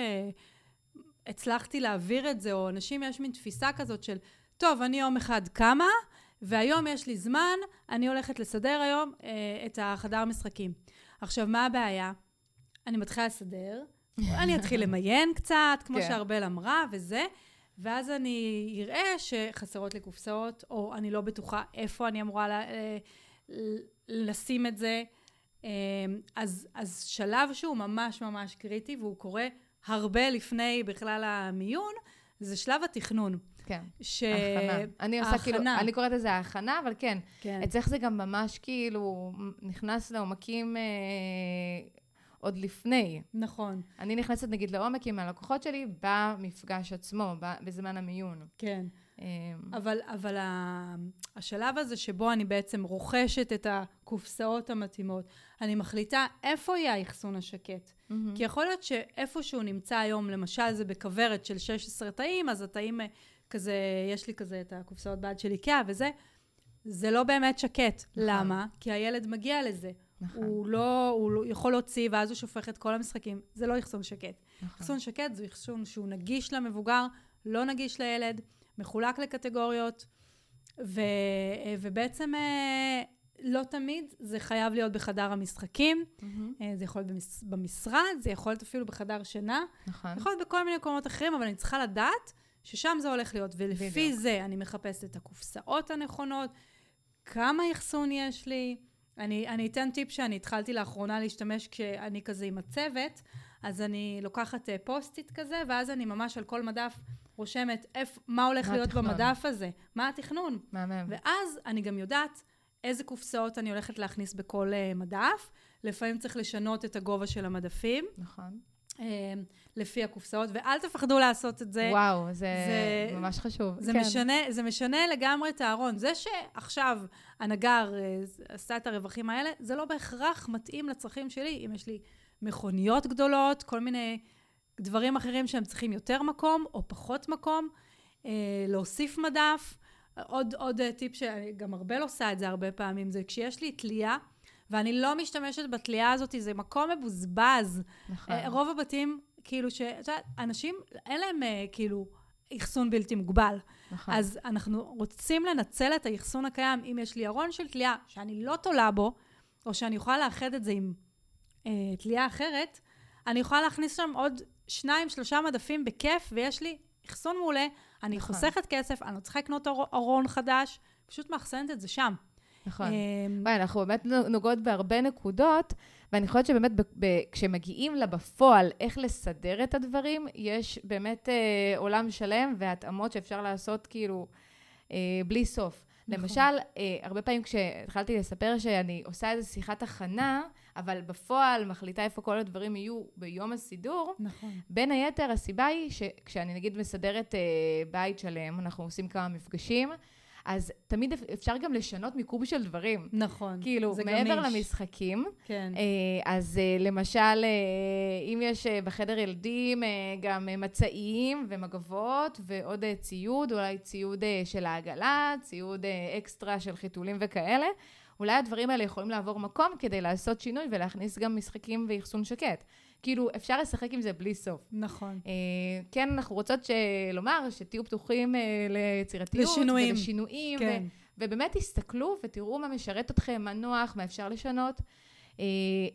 [1.27, 4.17] הצלחתי להעביר את זה, או אנשים, יש מין תפיסה כזאת של,
[4.57, 5.89] טוב, אני יום אחד קמה,
[6.41, 7.57] והיום יש לי זמן,
[7.89, 9.23] אני הולכת לסדר היום uh,
[9.65, 10.73] את החדר משחקים.
[11.21, 12.11] עכשיו, מה הבעיה?
[12.87, 13.83] אני מתחילה לסדר,
[14.37, 16.07] אני אתחיל למיין קצת, כמו כן.
[16.07, 17.25] שארבל אמרה, וזה,
[17.77, 22.97] ואז אני אראה שחסרות לי קופסאות, או אני לא בטוחה איפה אני אמורה ל- אה,
[24.07, 25.03] לשים את זה.
[25.65, 25.69] אה,
[26.35, 29.47] אז, אז שלב שהוא ממש ממש קריטי, והוא קורה
[29.87, 31.93] הרבה לפני בכלל המיון,
[32.39, 33.37] זה שלב התכנון.
[33.65, 34.23] כן, ש...
[34.23, 34.85] הכנה.
[34.99, 37.61] אני עושה כאילו, אני קוראת לזה ההכנה, אבל כן, כן.
[37.63, 40.81] אצלך זה גם ממש כאילו נכנס לעומקים אה,
[42.39, 43.21] עוד לפני.
[43.33, 43.81] נכון.
[43.99, 48.47] אני נכנסת נגיד לעומק עם הלקוחות שלי במפגש עצמו, בזמן המיון.
[48.57, 48.85] כן.
[49.19, 49.25] אמ,
[49.73, 50.35] אבל, אבל
[51.35, 55.25] השלב הזה שבו אני בעצם רוכשת את הקופסאות המתאימות,
[55.61, 57.91] אני מחליטה איפה יהיה האחסון השקט.
[57.91, 58.13] Mm-hmm.
[58.35, 63.01] כי יכול להיות שאיפה שהוא נמצא היום, למשל זה בכוורת של 16 תאים, אז התאים
[63.01, 63.05] אה,
[63.49, 63.73] כזה,
[64.13, 66.09] יש לי כזה את הקופסאות בעד של איקאה וזה,
[66.85, 68.03] זה לא באמת שקט.
[68.15, 68.23] נכון.
[68.29, 68.65] למה?
[68.79, 69.91] כי הילד מגיע לזה.
[70.21, 70.43] נכון.
[70.43, 73.41] הוא לא, הוא לא יכול להוציא, ואז הוא שופך את כל המשחקים.
[73.53, 74.41] זה לא אחסון שקט.
[74.61, 74.69] נכון.
[74.79, 77.05] אחסון שקט זה אחסון שהוא נגיש למבוגר,
[77.45, 78.41] לא נגיש לילד,
[78.77, 80.05] מחולק לקטגוריות,
[80.85, 81.01] ו,
[81.79, 83.03] ובעצם אה,
[83.39, 86.05] לא תמיד זה חייב להיות בחדר המשחקים.
[86.19, 86.63] Mm-hmm.
[86.75, 89.63] זה יכול להיות במש, במשרד, זה יכול להיות אפילו בחדר שינה.
[89.87, 90.11] נכון.
[90.17, 92.33] יכול להיות בכל מיני מקומות אחרים, אבל אני צריכה לדעת
[92.63, 93.53] ששם זה הולך להיות.
[93.57, 94.19] ולפי בדיוק.
[94.19, 96.49] זה אני מחפשת את הקופסאות הנכונות,
[97.25, 98.77] כמה אחסון יש לי.
[99.19, 103.21] אני, אני אתן טיפ שאני התחלתי לאחרונה להשתמש כשאני כזה עם הצוות,
[103.63, 106.99] אז אני לוקחת post-it כזה, ואז אני ממש על כל מדף
[107.35, 109.05] רושמת איפ, מה הולך מה להיות התכנון?
[109.05, 110.59] במדף הזה, מה התכנון.
[110.71, 111.05] מהמם.
[111.07, 112.43] ואז אני גם יודעת
[112.83, 115.49] איזה קופסאות אני הולכת להכניס בכל uh, מדף.
[115.83, 118.05] לפעמים צריך לשנות את הגובה של המדפים.
[118.17, 118.59] נכון.
[118.99, 119.01] Uh,
[119.75, 121.89] לפי הקופסאות, ואל תפחדו לעשות את זה.
[121.91, 122.47] וואו, זה,
[123.11, 123.75] זה ממש חשוב.
[123.79, 123.99] זה, כן.
[123.99, 125.97] משנה, זה משנה לגמרי את הארון.
[125.97, 127.01] זה שעכשיו
[127.39, 131.65] הנגר uh, עשה את הרווחים האלה, זה לא בהכרח מתאים לצרכים שלי.
[131.65, 131.99] אם יש לי
[132.41, 134.19] מכוניות גדולות, כל מיני
[134.79, 137.69] דברים אחרים שהם צריכים יותר מקום או פחות מקום,
[138.23, 138.27] uh,
[138.67, 139.77] להוסיף מדף.
[140.27, 144.17] עוד, עוד טיפ שגם ארבל עושה את זה הרבה פעמים, זה כשיש לי תלייה,
[144.71, 147.81] ואני לא משתמשת בתלייה הזאת, זה מקום מבוזבז.
[148.09, 148.33] נכון.
[148.33, 149.81] אה, רוב הבתים, כאילו, ש...
[149.81, 152.07] את יודעת, אנשים, אין להם אה, כאילו
[152.57, 153.57] אחסון בלתי מוגבל.
[153.91, 154.13] נכון.
[154.13, 156.83] אז אנחנו רוצים לנצל את האחסון הקיים.
[156.83, 159.13] אם יש לי ארון של תלייה שאני לא תולה בו,
[159.65, 160.93] או שאני יכולה לאחד את זה עם
[161.67, 162.79] אה, תלייה אחרת,
[163.27, 166.77] אני יכולה להכניס שם עוד שניים, שלושה מדפים בכיף, ויש לי
[167.09, 167.67] אחסון מעולה.
[168.03, 168.35] אני נכון.
[168.35, 172.13] חוסכת כסף, אני לא צריכה לקנות ארון חדש, פשוט מאחסנת את זה שם.
[172.69, 172.87] נכון.
[172.87, 175.73] אמ, וואי, אנחנו באמת נוגעות בהרבה נקודות,
[176.13, 176.71] ואני חושבת שבאמת
[177.31, 183.87] כשמגיעים לה בפועל איך לסדר את הדברים, יש באמת אה, עולם שלם והתאמות שאפשר לעשות
[183.87, 184.27] כאילו
[184.91, 184.97] אה,
[185.27, 185.85] בלי סוף.
[186.07, 186.23] נכון.
[186.23, 186.41] למשל,
[186.77, 190.41] אה, הרבה פעמים כשהתחלתי לספר שאני עושה איזו שיחת הכנה,
[190.75, 194.51] אבל בפועל מחליטה איפה כל הדברים יהיו ביום הסידור, נכון.
[194.69, 197.39] בין היתר, הסיבה היא שכשאני נגיד מסדרת אה,
[197.91, 199.89] בית שלם, אנחנו עושים כמה מפגשים,
[200.45, 203.09] אז תמיד אפשר גם לשנות מיקום של דברים.
[203.13, 204.55] נכון, כאילו, זה מעבר גמיש.
[204.55, 205.25] למשחקים.
[205.45, 205.73] כן.
[205.75, 207.43] אה, אז אה, למשל, אה,
[208.33, 209.83] אם יש בחדר ילדים
[210.21, 215.85] גם מצעים ומגבות ועוד ציוד, אולי ציוד של העגלה, ציוד
[216.17, 217.67] אקסטרה של חיתולים וכאלה,
[218.19, 222.63] אולי הדברים האלה יכולים לעבור מקום כדי לעשות שינוי ולהכניס גם משחקים ואחסון שקט.
[223.01, 224.61] כאילו, אפשר לשחק עם זה בלי סוף.
[224.71, 225.19] נכון.
[225.27, 225.31] אה,
[225.91, 226.59] כן, אנחנו רוצות
[227.13, 229.43] לומר שתהיו פתוחים אה, ליצירתיות.
[229.43, 229.95] לשינויים.
[229.95, 230.59] ולשינויים.
[230.59, 230.83] כן.
[230.85, 234.81] ו- ובאמת תסתכלו ותראו מה משרת אתכם, מה נוח, מה אפשר לשנות.
[235.39, 235.45] אה,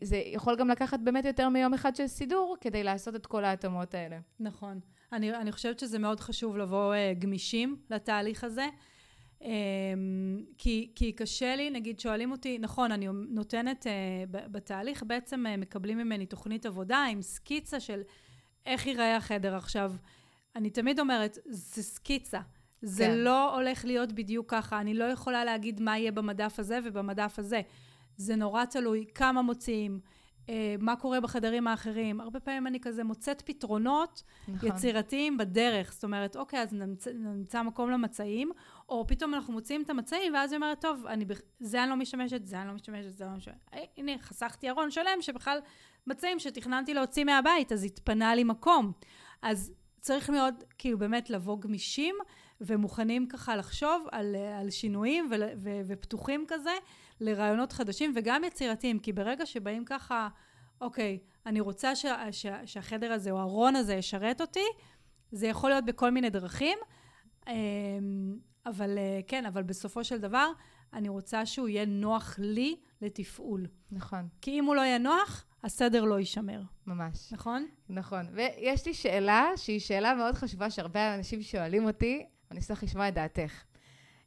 [0.02, 3.94] זה יכול גם לקחת באמת יותר מיום אחד של סידור כדי לעשות את כל ההתאמות
[3.94, 4.18] האלה.
[4.40, 4.80] נכון.
[5.12, 8.66] אני, אני חושבת שזה מאוד חשוב לבוא uh, גמישים לתהליך הזה.
[9.44, 9.50] אמ,
[10.58, 15.98] כי, כי קשה לי, נגיד שואלים אותי, נכון, אני נותנת, uh, בתהליך בעצם uh, מקבלים
[15.98, 18.00] ממני תוכנית עבודה עם סקיצה של
[18.66, 19.92] איך ייראה החדר עכשיו.
[20.56, 22.40] אני תמיד אומרת, זה סקיצה.
[22.82, 23.14] זה כן.
[23.14, 24.80] לא הולך להיות בדיוק ככה.
[24.80, 27.60] אני לא יכולה להגיד מה יהיה במדף הזה ובמדף הזה.
[28.16, 30.00] זה נורא תלוי כמה מוציאים,
[30.78, 32.20] מה קורה בחדרים האחרים.
[32.20, 34.68] הרבה פעמים אני כזה מוצאת פתרונות נכון.
[34.68, 35.92] יצירתיים בדרך.
[35.92, 38.50] זאת אומרת, אוקיי, אז נמצא, נמצא מקום למצעים,
[38.88, 41.24] או פתאום אנחנו מוצאים את המצעים, ואז היא אומרת, טוב, אני,
[41.60, 43.58] זה אני לא משתמשת, זה אני לא משתמשת, זה לא משתמשת.
[43.74, 45.58] אה, הנה, חסכתי ארון שלם שבכלל
[46.06, 48.92] מצעים שתכננתי להוציא מהבית, אז התפנה לי מקום.
[49.42, 52.14] אז צריך מאוד, כאילו, באמת לבוא גמישים
[52.60, 56.70] ומוכנים ככה לחשוב על, על שינויים ו, ו, ופתוחים כזה.
[57.20, 60.28] לרעיונות חדשים וגם יצירתיים, כי ברגע שבאים ככה,
[60.80, 64.64] אוקיי, אני רוצה ש, ש, שהחדר הזה או הארון הזה ישרת אותי,
[65.32, 66.78] זה יכול להיות בכל מיני דרכים,
[67.48, 70.50] אמ, אבל אה, כן, אבל בסופו של דבר,
[70.92, 73.66] אני רוצה שהוא יהיה נוח לי לתפעול.
[73.92, 74.28] נכון.
[74.40, 76.62] כי אם הוא לא יהיה נוח, הסדר לא יישמר.
[76.86, 77.32] ממש.
[77.32, 77.66] נכון?
[77.88, 78.26] נכון.
[78.32, 83.14] ויש לי שאלה שהיא שאלה מאוד חשובה שהרבה אנשים שואלים אותי, אני אשמח לשמוע את
[83.14, 83.64] דעתך.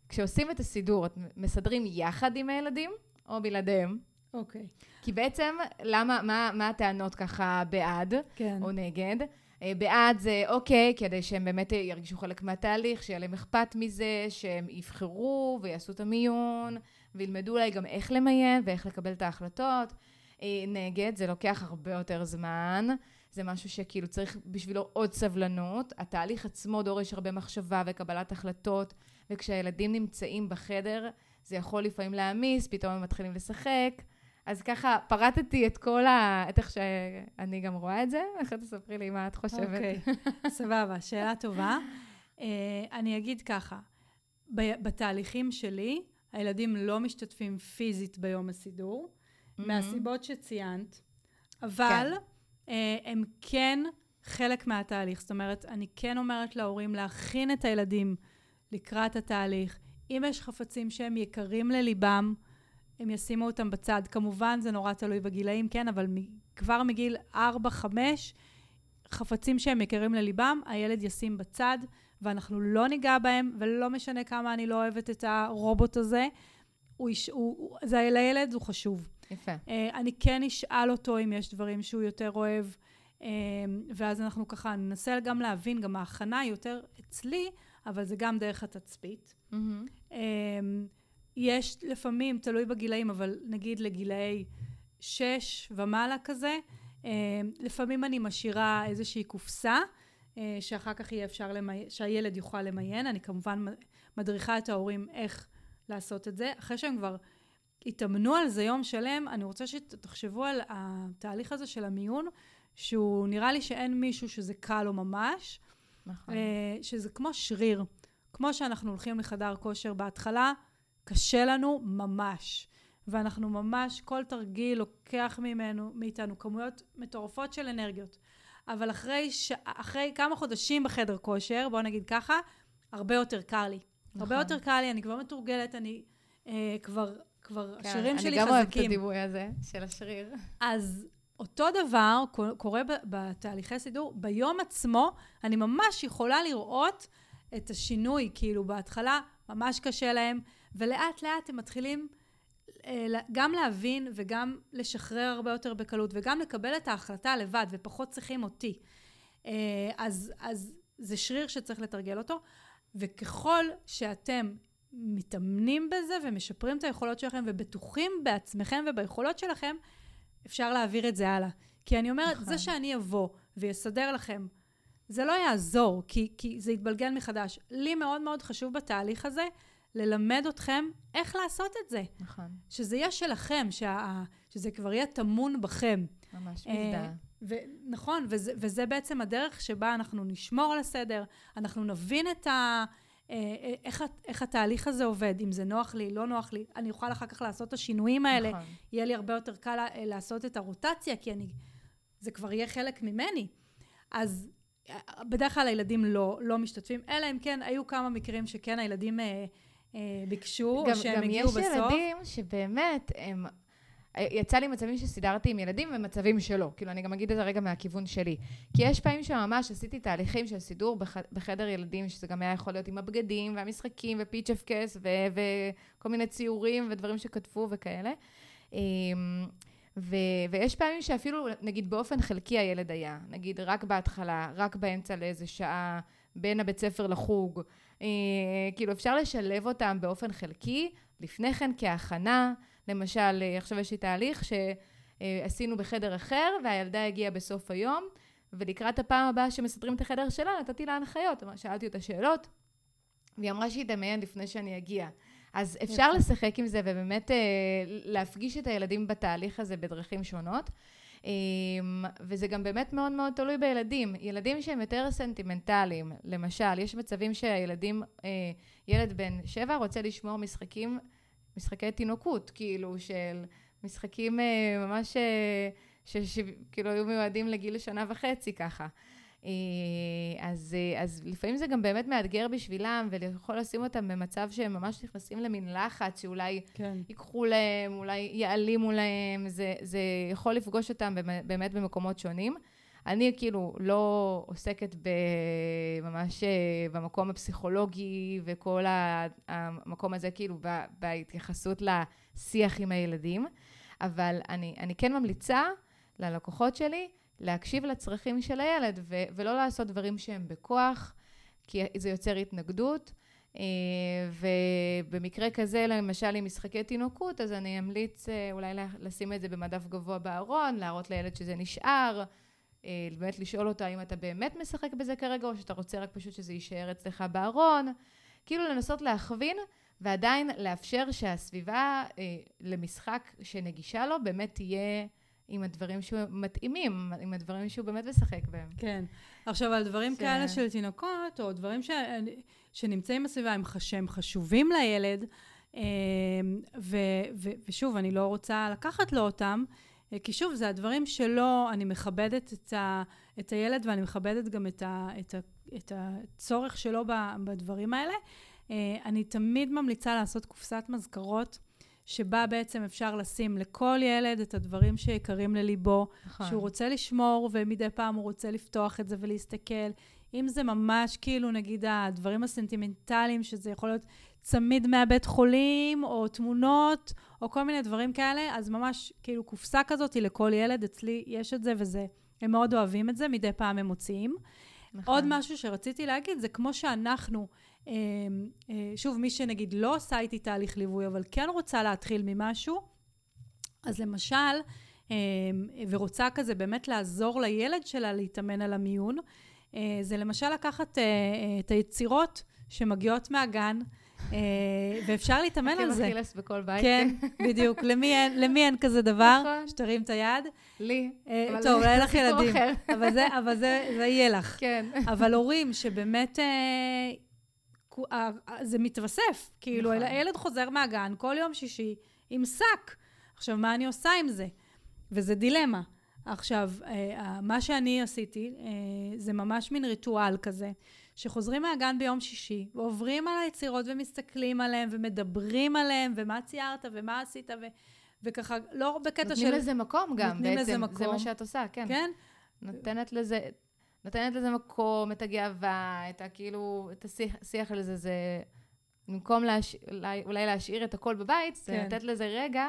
[0.09, 2.91] כשעושים את הסידור, את מסדרים יחד עם הילדים
[3.29, 3.97] או בלעדיהם?
[4.33, 4.61] אוקיי.
[4.61, 4.85] Okay.
[5.01, 8.59] כי בעצם, למה, מה, מה הטענות ככה בעד כן.
[8.61, 9.15] או נגד?
[9.63, 14.67] אה, בעד זה אוקיי, כדי שהם באמת ירגישו חלק מהתהליך, שיהיה להם אכפת מזה, שהם
[14.69, 16.77] יבחרו ויעשו את המיון,
[17.15, 19.93] וילמדו אולי גם איך למיין ואיך לקבל את ההחלטות.
[20.41, 22.87] אה, נגד, זה לוקח הרבה יותר זמן,
[23.31, 25.93] זה משהו שכאילו צריך בשבילו עוד סבלנות.
[25.97, 28.93] התהליך עצמו דורש הרבה מחשבה וקבלת החלטות.
[29.29, 31.09] וכשהילדים נמצאים בחדר,
[31.43, 34.01] זה יכול לפעמים להעמיס, פתאום הם מתחילים לשחק.
[34.45, 36.45] אז ככה פרטתי את כל ה...
[36.49, 39.61] את איך שאני גם רואה את זה, איך תספרי לי מה את חושבת.
[39.61, 40.49] אוקיי, okay.
[40.57, 41.77] סבבה, שאלה טובה.
[42.37, 42.41] Uh,
[42.91, 43.79] אני אגיד ככה,
[44.51, 46.01] בתהליכים שלי,
[46.33, 49.63] הילדים לא משתתפים פיזית ביום הסידור, mm-hmm.
[49.67, 51.01] מהסיבות שציינת,
[51.61, 52.21] אבל כן.
[52.67, 52.71] Uh,
[53.03, 53.79] הם כן
[54.23, 55.21] חלק מהתהליך.
[55.21, 58.15] זאת אומרת, אני כן אומרת להורים להכין את הילדים
[58.71, 59.79] לקראת התהליך.
[60.09, 62.33] אם יש חפצים שהם יקרים לליבם,
[62.99, 64.01] הם ישימו אותם בצד.
[64.11, 66.07] כמובן, זה נורא תלוי בגילאים, כן, אבל
[66.55, 67.37] כבר מגיל 4-5,
[69.11, 71.77] חפצים שהם יקרים לליבם, הילד ישים בצד,
[72.21, 76.27] ואנחנו לא ניגע בהם, ולא משנה כמה אני לא אוהבת את הרובוט הזה,
[76.97, 79.07] הוא, הוא, זה לילד, הוא חשוב.
[79.31, 79.55] יפה.
[79.65, 82.65] Uh, אני כן אשאל אותו אם יש דברים שהוא יותר אוהב.
[83.95, 87.49] ואז אנחנו ככה ננסה גם להבין, גם ההכנה יותר אצלי,
[87.85, 89.35] אבל זה גם דרך התצפית.
[89.51, 90.15] Mm-hmm.
[91.37, 94.45] יש לפעמים, תלוי בגילאים, אבל נגיד לגילאי
[94.99, 96.57] שש ומעלה כזה,
[97.59, 99.79] לפעמים אני משאירה איזושהי קופסה,
[100.59, 101.85] שאחר כך יהיה אפשר, למי...
[101.89, 103.07] שהילד יוכל למיין.
[103.07, 103.65] אני כמובן
[104.17, 105.47] מדריכה את ההורים איך
[105.89, 106.51] לעשות את זה.
[106.59, 107.15] אחרי שהם כבר
[107.87, 112.27] התאמנו על זה יום שלם, אני רוצה שתחשבו על התהליך הזה של המיון,
[112.75, 115.59] שהוא נראה לי שאין מישהו שזה קל לו ממש.
[116.05, 116.33] נכון.
[116.33, 117.83] אה, שזה כמו שריר.
[118.33, 120.53] כמו שאנחנו הולכים לחדר כושר בהתחלה,
[121.03, 122.67] קשה לנו ממש.
[123.07, 128.17] ואנחנו ממש, כל תרגיל לוקח ממנו, מאיתנו כמויות מטורפות של אנרגיות.
[128.67, 129.51] אבל אחרי, ש...
[129.65, 132.39] אחרי כמה חודשים בחדר כושר, בואו נגיד ככה,
[132.91, 133.79] הרבה יותר קל לי.
[134.15, 134.21] נכון.
[134.21, 136.03] הרבה יותר קל לי, אני כבר מתורגלת, אני
[136.47, 137.13] אה, כבר,
[137.47, 138.45] כבר, כן, השרירים שלי חזקים.
[138.45, 140.33] אני גם אוהבת את הדימוי הזה של השריר.
[140.59, 141.05] אז
[141.39, 142.23] אותו דבר
[142.57, 144.13] קורה בתהליכי סידור.
[144.15, 145.11] ביום עצמו,
[145.43, 147.07] אני ממש יכולה לראות
[147.57, 149.19] את השינוי, כאילו בהתחלה
[149.49, 150.39] ממש קשה להם,
[150.75, 152.07] ולאט לאט הם מתחילים
[152.85, 158.43] אה, גם להבין וגם לשחרר הרבה יותר בקלות, וגם לקבל את ההחלטה לבד, ופחות צריכים
[158.43, 158.79] אותי.
[159.45, 159.51] אה,
[159.97, 162.41] אז, אז זה שריר שצריך לתרגל אותו,
[162.95, 164.53] וככל שאתם
[164.93, 169.75] מתאמנים בזה ומשפרים את היכולות שלכם ובטוחים בעצמכם וביכולות שלכם,
[170.45, 171.49] אפשר להעביר את זה הלאה.
[171.85, 172.45] כי אני אומרת, נכון.
[172.45, 174.47] זה שאני אבוא ויסדר לכם,
[175.09, 177.59] זה לא יעזור, כי, כי זה יתבלגן מחדש.
[177.71, 179.47] לי מאוד מאוד חשוב בתהליך הזה
[179.95, 182.03] ללמד אתכם איך לעשות את זה.
[182.19, 182.47] נכון.
[182.69, 186.05] שזה יהיה שלכם, שה, שזה כבר יהיה טמון בכם.
[186.33, 187.09] ממש מגדל.
[187.41, 191.23] ו- נכון, וזה, וזה בעצם הדרך שבה אנחנו נשמור על הסדר,
[191.57, 192.85] אנחנו נבין את ה...
[193.31, 196.89] אה, אה, איך, איך התהליך הזה עובד, אם זה נוח לי, לא נוח לי, אני
[196.89, 198.63] אוכל אחר כך לעשות את השינויים האלה, נכון.
[198.91, 201.47] יהיה לי הרבה יותר קל אה, לעשות את הרוטציה, כי אני,
[202.19, 203.47] זה כבר יהיה חלק ממני.
[204.11, 204.49] אז
[205.29, 209.45] בדרך כלל הילדים לא, לא משתתפים, אלא אם כן היו כמה מקרים שכן הילדים אה,
[209.95, 211.63] אה, ביקשו, גם, או שהם הגיעו בסוף.
[211.63, 213.45] גם יש ילדים שבאמת הם...
[214.31, 216.71] יצא לי מצבים שסידרתי עם ילדים ומצבים שלא.
[216.77, 218.37] כאילו, אני גם אגיד את זה רגע מהכיוון שלי.
[218.75, 222.73] כי יש פעמים שממש עשיתי תהליכים של סידור בח, בחדר ילדים, שזה גם היה יכול
[222.73, 228.11] להיות עם הבגדים והמשחקים ופיץ' אף קס וכל מיני ציורים ודברים שכתבו וכאלה.
[228.73, 229.47] אמ,
[229.97, 230.15] ו,
[230.49, 233.19] ויש פעמים שאפילו, נגיד, באופן חלקי הילד היה.
[233.29, 235.99] נגיד, רק בהתחלה, רק באמצע לאיזה שעה,
[236.35, 237.61] בין הבית ספר לחוג.
[238.01, 238.07] אה,
[238.75, 240.91] כאילו, אפשר לשלב אותם באופן חלקי,
[241.21, 242.53] לפני כן כהכנה.
[242.87, 248.03] למשל, אה, עכשיו יש לי תהליך שעשינו בחדר אחר, והילדה הגיעה בסוף היום,
[248.53, 251.43] ולקראת הפעם הבאה שמסדרים את החדר שלה, נתתי לה הנחיות.
[251.55, 252.47] שאלתי אותה שאלות,
[253.37, 255.07] והיא אמרה שהיא תמיין לפני שאני אגיע.
[255.53, 257.35] אז אפשר לשחק עם זה ובאמת אה,
[257.87, 260.69] להפגיש את הילדים בתהליך הזה בדרכים שונות.
[261.25, 261.31] אה,
[262.21, 264.15] וזה גם באמת מאוד מאוד תלוי בילדים.
[264.19, 268.29] ילדים שהם יותר סנטימנטליים, למשל, יש מצבים שהילדים, אה,
[268.87, 270.99] ילד בן שבע רוצה לשמור משחקים
[271.57, 273.45] משחקי תינוקות, כאילו, של
[273.83, 275.69] משחקים אה, ממש, אה,
[276.05, 278.87] שכאילו היו מיועדים לגיל שנה וחצי ככה.
[279.45, 279.51] אה,
[280.39, 285.39] אז, אז לפעמים זה גם באמת מאתגר בשבילם, ויכול לשים אותם במצב שהם ממש נכנסים
[285.39, 286.97] למין לחץ, שאולי כן.
[287.09, 289.99] ייקחו להם, אולי יעלימו להם, זה, זה
[290.31, 292.55] יכול לפגוש אותם באמת במקומות שונים.
[293.07, 294.95] אני כאילו לא עוסקת
[296.03, 296.49] ממש אה,
[296.91, 298.83] במקום הפסיכולוגי וכל
[299.47, 300.59] המקום הזה, כאילו
[300.99, 303.45] בהתייחסות לשיח עם הילדים,
[304.01, 305.63] אבל אני, אני כן ממליצה
[306.19, 307.07] ללקוחות שלי
[307.39, 311.13] להקשיב לצרכים של הילד ו- ולא לעשות דברים שהם בכוח,
[311.67, 313.13] כי זה יוצר התנגדות.
[313.59, 313.63] אה,
[315.09, 319.87] ובמקרה כזה, למשל עם משחקי תינוקות, אז אני אמליץ אה, אולי לשים את זה במדף
[319.87, 322.23] גבוה בארון, להראות לילד שזה נשאר.
[322.87, 326.33] אה, באמת לשאול אותו האם אתה באמת משחק בזה כרגע, או שאתה רוצה רק פשוט
[326.33, 327.93] שזה יישאר אצלך בארון.
[328.45, 329.57] כאילו לנסות להכווין,
[330.01, 332.23] ועדיין לאפשר שהסביבה אה,
[332.61, 335.05] למשחק שנגישה לו באמת תהיה
[335.47, 338.69] עם הדברים שמתאימים, עם הדברים שהוא באמת משחק בהם.
[338.77, 339.05] כן.
[339.45, 340.19] עכשיו, על דברים ש...
[340.19, 341.91] כאלה של תינוקות, או דברים ש...
[342.73, 343.93] שנמצאים בסביבה, הם, חש...
[343.93, 345.25] הם חשובים לילד,
[345.75, 345.81] אה,
[346.77, 346.97] ו...
[347.35, 347.49] ו...
[347.67, 349.63] ושוב, אני לא רוצה לקחת לו אותם,
[350.23, 353.03] כי שוב, זה הדברים שלו, אני מכבדת את, ה,
[353.39, 355.39] את הילד ואני מכבדת גם את, ה, את, ה,
[355.75, 357.03] את הצורך שלו
[357.43, 358.13] בדברים האלה.
[358.71, 361.59] אה, אני תמיד ממליצה לעשות קופסת מזכרות.
[362.07, 366.47] שבה בעצם אפשר לשים לכל ילד את הדברים שיקרים לליבו, נכון.
[366.47, 369.89] שהוא רוצה לשמור, ומדי פעם הוא רוצה לפתוח את זה ולהסתכל.
[370.33, 374.05] אם זה ממש כאילו, נגיד, הדברים הסנטימנטליים, שזה יכול להיות
[374.47, 380.13] צמיד מהבית חולים, או תמונות, או כל מיני דברים כאלה, אז ממש כאילו קופסה כזאת
[380.13, 382.05] היא לכל ילד, אצלי יש את זה, וזה
[382.41, 384.35] הם מאוד אוהבים את זה, מדי פעם הם מוציאים.
[384.93, 385.15] נכון.
[385.15, 387.47] עוד משהו שרציתי להגיד, זה כמו שאנחנו,
[387.87, 387.93] אה,
[388.69, 392.81] אה, שוב, מי שנגיד לא עושה איתי תהליך ליווי, אבל כן רוצה להתחיל ממשהו,
[393.83, 394.35] אז למשל,
[395.11, 395.15] אה,
[395.89, 399.17] ורוצה כזה באמת לעזור לילד שלה להתאמן על המיון,
[400.01, 400.97] זה למשל לקחת
[401.59, 403.79] את היצירות שמגיעות מהגן,
[405.07, 406.07] ואפשר להתאמן על זה.
[406.07, 406.81] אכילס בכל בית.
[406.81, 407.15] כן,
[407.47, 407.83] בדיוק.
[407.83, 409.39] למי אין, למי אין כזה דבר?
[409.41, 409.67] נכון.
[409.67, 410.45] שתרים את היד.
[410.79, 411.11] לי.
[411.27, 412.55] אה, טוב, אין לך ילדים.
[412.95, 414.57] אבל זה, אבל זה, זה יהיה לך.
[414.59, 414.85] כן.
[415.07, 416.45] אבל הורים שבאמת, אה,
[418.11, 419.49] אה, אה, זה מתווסף.
[419.61, 420.03] כאילו, נכון.
[420.03, 421.95] הילד חוזר מהגן כל יום שישי
[422.29, 422.95] עם שק.
[423.35, 424.47] עכשיו, מה אני עושה עם זה?
[425.11, 425.81] וזה דילמה.
[426.25, 428.65] עכשיו, אה, אה, מה שאני עשיתי, אה,
[429.17, 430.71] זה ממש מין ריטואל כזה,
[431.17, 437.49] שחוזרים מהגן ביום שישי, ועוברים על היצירות ומסתכלים עליהם, ומדברים עליהם, ומה ציירת, ומה עשית,
[437.49, 437.65] ו...
[438.23, 439.41] וככה, לא בקטע של...
[439.41, 440.61] נותנים לזה מקום גם, נותנים בעצם.
[440.61, 441.07] לזה זה מקום.
[441.07, 441.87] מה שאת עושה, כן.
[441.87, 442.11] כן?
[442.61, 443.39] נותנת לזה,
[444.05, 448.41] נותנת לזה מקום, את הגאווה, את הכאילו, את השיח שיח על זה, זה...
[449.07, 449.75] במקום להש...
[449.91, 451.85] אולי, אולי להשאיר את הכל בבית, זה כן.
[451.85, 452.67] לתת לזה רגע,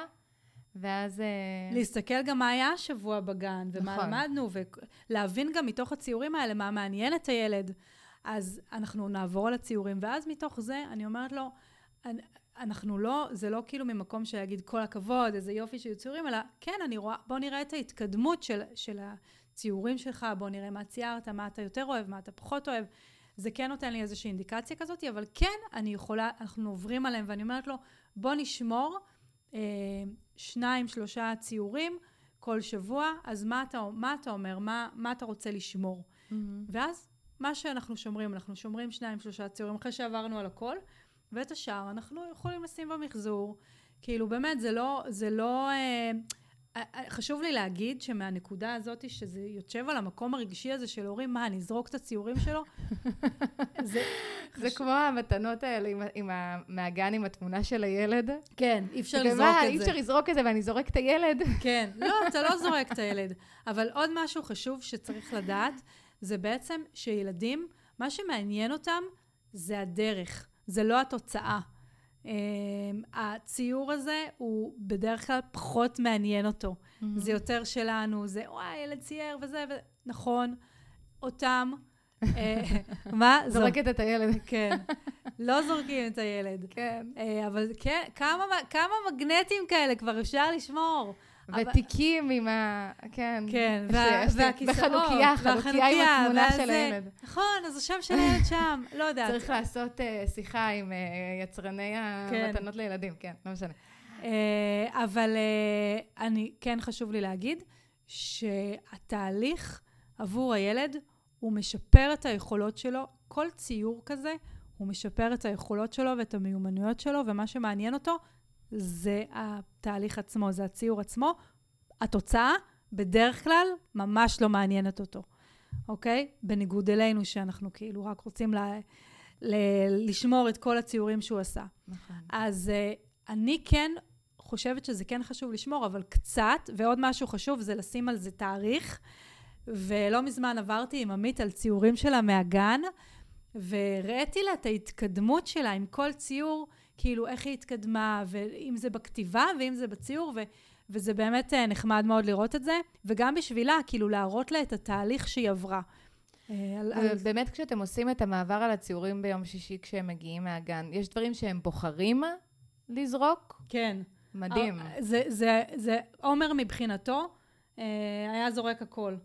[0.76, 1.20] ואז...
[1.20, 1.26] אה,
[1.72, 4.06] להסתכל גם מה היה השבוע בגן, ומה נכון.
[4.06, 4.48] למדנו,
[5.10, 7.72] ולהבין גם מתוך הציורים האלה מה מעניין את הילד.
[8.24, 11.50] אז אנחנו נעבור על הציורים, ואז מתוך זה אני אומרת לו,
[12.06, 12.20] "אנ-
[12.58, 16.38] אנחנו לא, זה לא כאילו ממקום של להגיד כל הכבוד, איזה יופי של ציורים, אלא
[16.60, 18.98] כן, אני רואה, בוא נראה את ההתקדמות של, של
[19.52, 22.84] הציורים שלך, בוא נראה מה ציירת, מה אתה יותר אוהב, מה אתה פחות אוהב.
[23.36, 27.42] זה כן נותן לי איזושהי אינדיקציה כזאת, אבל כן, אני יכולה, אנחנו עוברים עליהם, ואני
[27.42, 27.74] אומרת לו,
[28.16, 28.98] בוא נשמור
[29.54, 29.60] אה,
[30.36, 31.98] שניים, שלושה ציורים
[32.40, 34.58] כל שבוע, אז מה אתה, מה אתה אומר?
[34.58, 36.04] מה, מה אתה רוצה לשמור?
[36.30, 36.64] מהמם.
[36.68, 37.07] ואז
[37.40, 40.76] מה שאנחנו שומרים, אנחנו שומרים שניים, שלושה ציורים אחרי שעברנו על הכל,
[41.32, 43.58] ואת השאר אנחנו יכולים לשים במחזור.
[44.02, 45.68] כאילו, באמת, זה לא, זה לא...
[45.70, 46.10] אה,
[46.76, 51.32] אה, אה, חשוב לי להגיד שמהנקודה הזאת, שזה יושב על המקום הרגשי הזה של הורים,
[51.32, 52.62] מה, אני אזרוק את הציורים שלו?
[53.82, 54.02] זה...
[54.56, 58.30] זה כמו המתנות האלה עם, עם ה, מהגן עם התמונה של הילד.
[58.56, 59.84] כן, אי אפשר לזרוק "אה, את אי זה.
[59.84, 61.42] אפשר לזרוק את זה ואני זורק את הילד.
[61.60, 63.32] כן, לא, אתה לא זורק את הילד.
[63.66, 65.82] אבל עוד משהו חשוב שצריך לדעת,
[66.20, 69.02] זה בעצם שילדים, מה שמעניין אותם
[69.52, 71.60] זה הדרך, זה לא התוצאה.
[72.24, 72.28] Um,
[73.14, 76.76] הציור הזה הוא בדרך כלל פחות מעניין אותו.
[77.16, 79.72] זה יותר שלנו, זה וואי, ילד צייר וזה, ו...
[80.06, 80.54] נכון,
[81.22, 81.72] אותם.
[82.36, 82.62] אה,
[83.12, 83.40] מה?
[83.48, 84.38] זו- זורקת את הילד.
[84.46, 84.76] כן.
[85.38, 86.64] לא זורקים את הילד.
[86.70, 87.06] כן.
[87.16, 91.14] אה, אבל כן, כמה, כמה מגנטים כאלה כבר אפשר לשמור.
[91.56, 92.92] ותיקים עם ה...
[93.12, 93.44] כן.
[93.50, 96.70] כן, והכיסאות, בחנוכיה, חנוכיה עם התמונה של.
[96.70, 97.08] הילד.
[97.22, 99.30] נכון, אז השם של הילד שם, לא יודעת.
[99.30, 100.98] צריך לעשות אה, שיחה עם אה,
[101.42, 101.94] יצרני
[102.30, 102.44] כן.
[102.48, 103.72] המתנות לילדים, כן, לא משנה.
[104.24, 105.36] אה, אבל
[106.18, 107.62] אני, כן חשוב לי להגיד
[108.06, 109.80] שהתהליך
[110.18, 110.96] עבור הילד,
[111.40, 113.06] הוא משפר את היכולות שלו.
[113.28, 114.34] כל ציור כזה,
[114.76, 118.18] הוא משפר את היכולות שלו ואת המיומנויות שלו, ומה שמעניין אותו
[118.70, 121.34] זה התהליך עצמו, זה הציור עצמו.
[122.00, 122.52] התוצאה,
[122.92, 125.22] בדרך כלל, ממש לא מעניינת אותו,
[125.88, 126.28] אוקיי?
[126.42, 128.78] בניגוד אלינו, שאנחנו כאילו רק רוצים ל-
[129.42, 131.64] ל- לשמור את כל הציורים שהוא עשה.
[131.88, 132.16] נכון.
[132.30, 133.90] אז uh, אני כן
[134.38, 139.00] חושבת שזה כן חשוב לשמור, אבל קצת, ועוד משהו חשוב זה לשים על זה תאריך.
[139.68, 142.80] ולא מזמן עברתי עם עמית על ציורים שלה מהגן,
[143.54, 146.68] והראיתי לה את ההתקדמות שלה עם כל ציור,
[146.98, 150.40] כאילו איך היא התקדמה, ואם זה בכתיבה ואם זה בציור, ו...
[150.90, 152.72] וזה באמת אה, נחמד מאוד לראות את זה,
[153.04, 155.80] וגם בשבילה, כאילו להראות לה את התהליך שהיא עברה.
[156.50, 160.90] אה, על- על- ובאמת כשאתם עושים את המעבר על הציורים ביום שישי כשהם מגיעים מהגן,
[160.92, 162.22] יש דברים שהם בוחרים
[162.88, 163.62] לזרוק?
[163.68, 163.96] כן.
[164.34, 164.78] מדהים.
[164.80, 167.28] אה, זה, זה, זה, עומר מבחינתו
[168.32, 169.16] היה זורק הכל.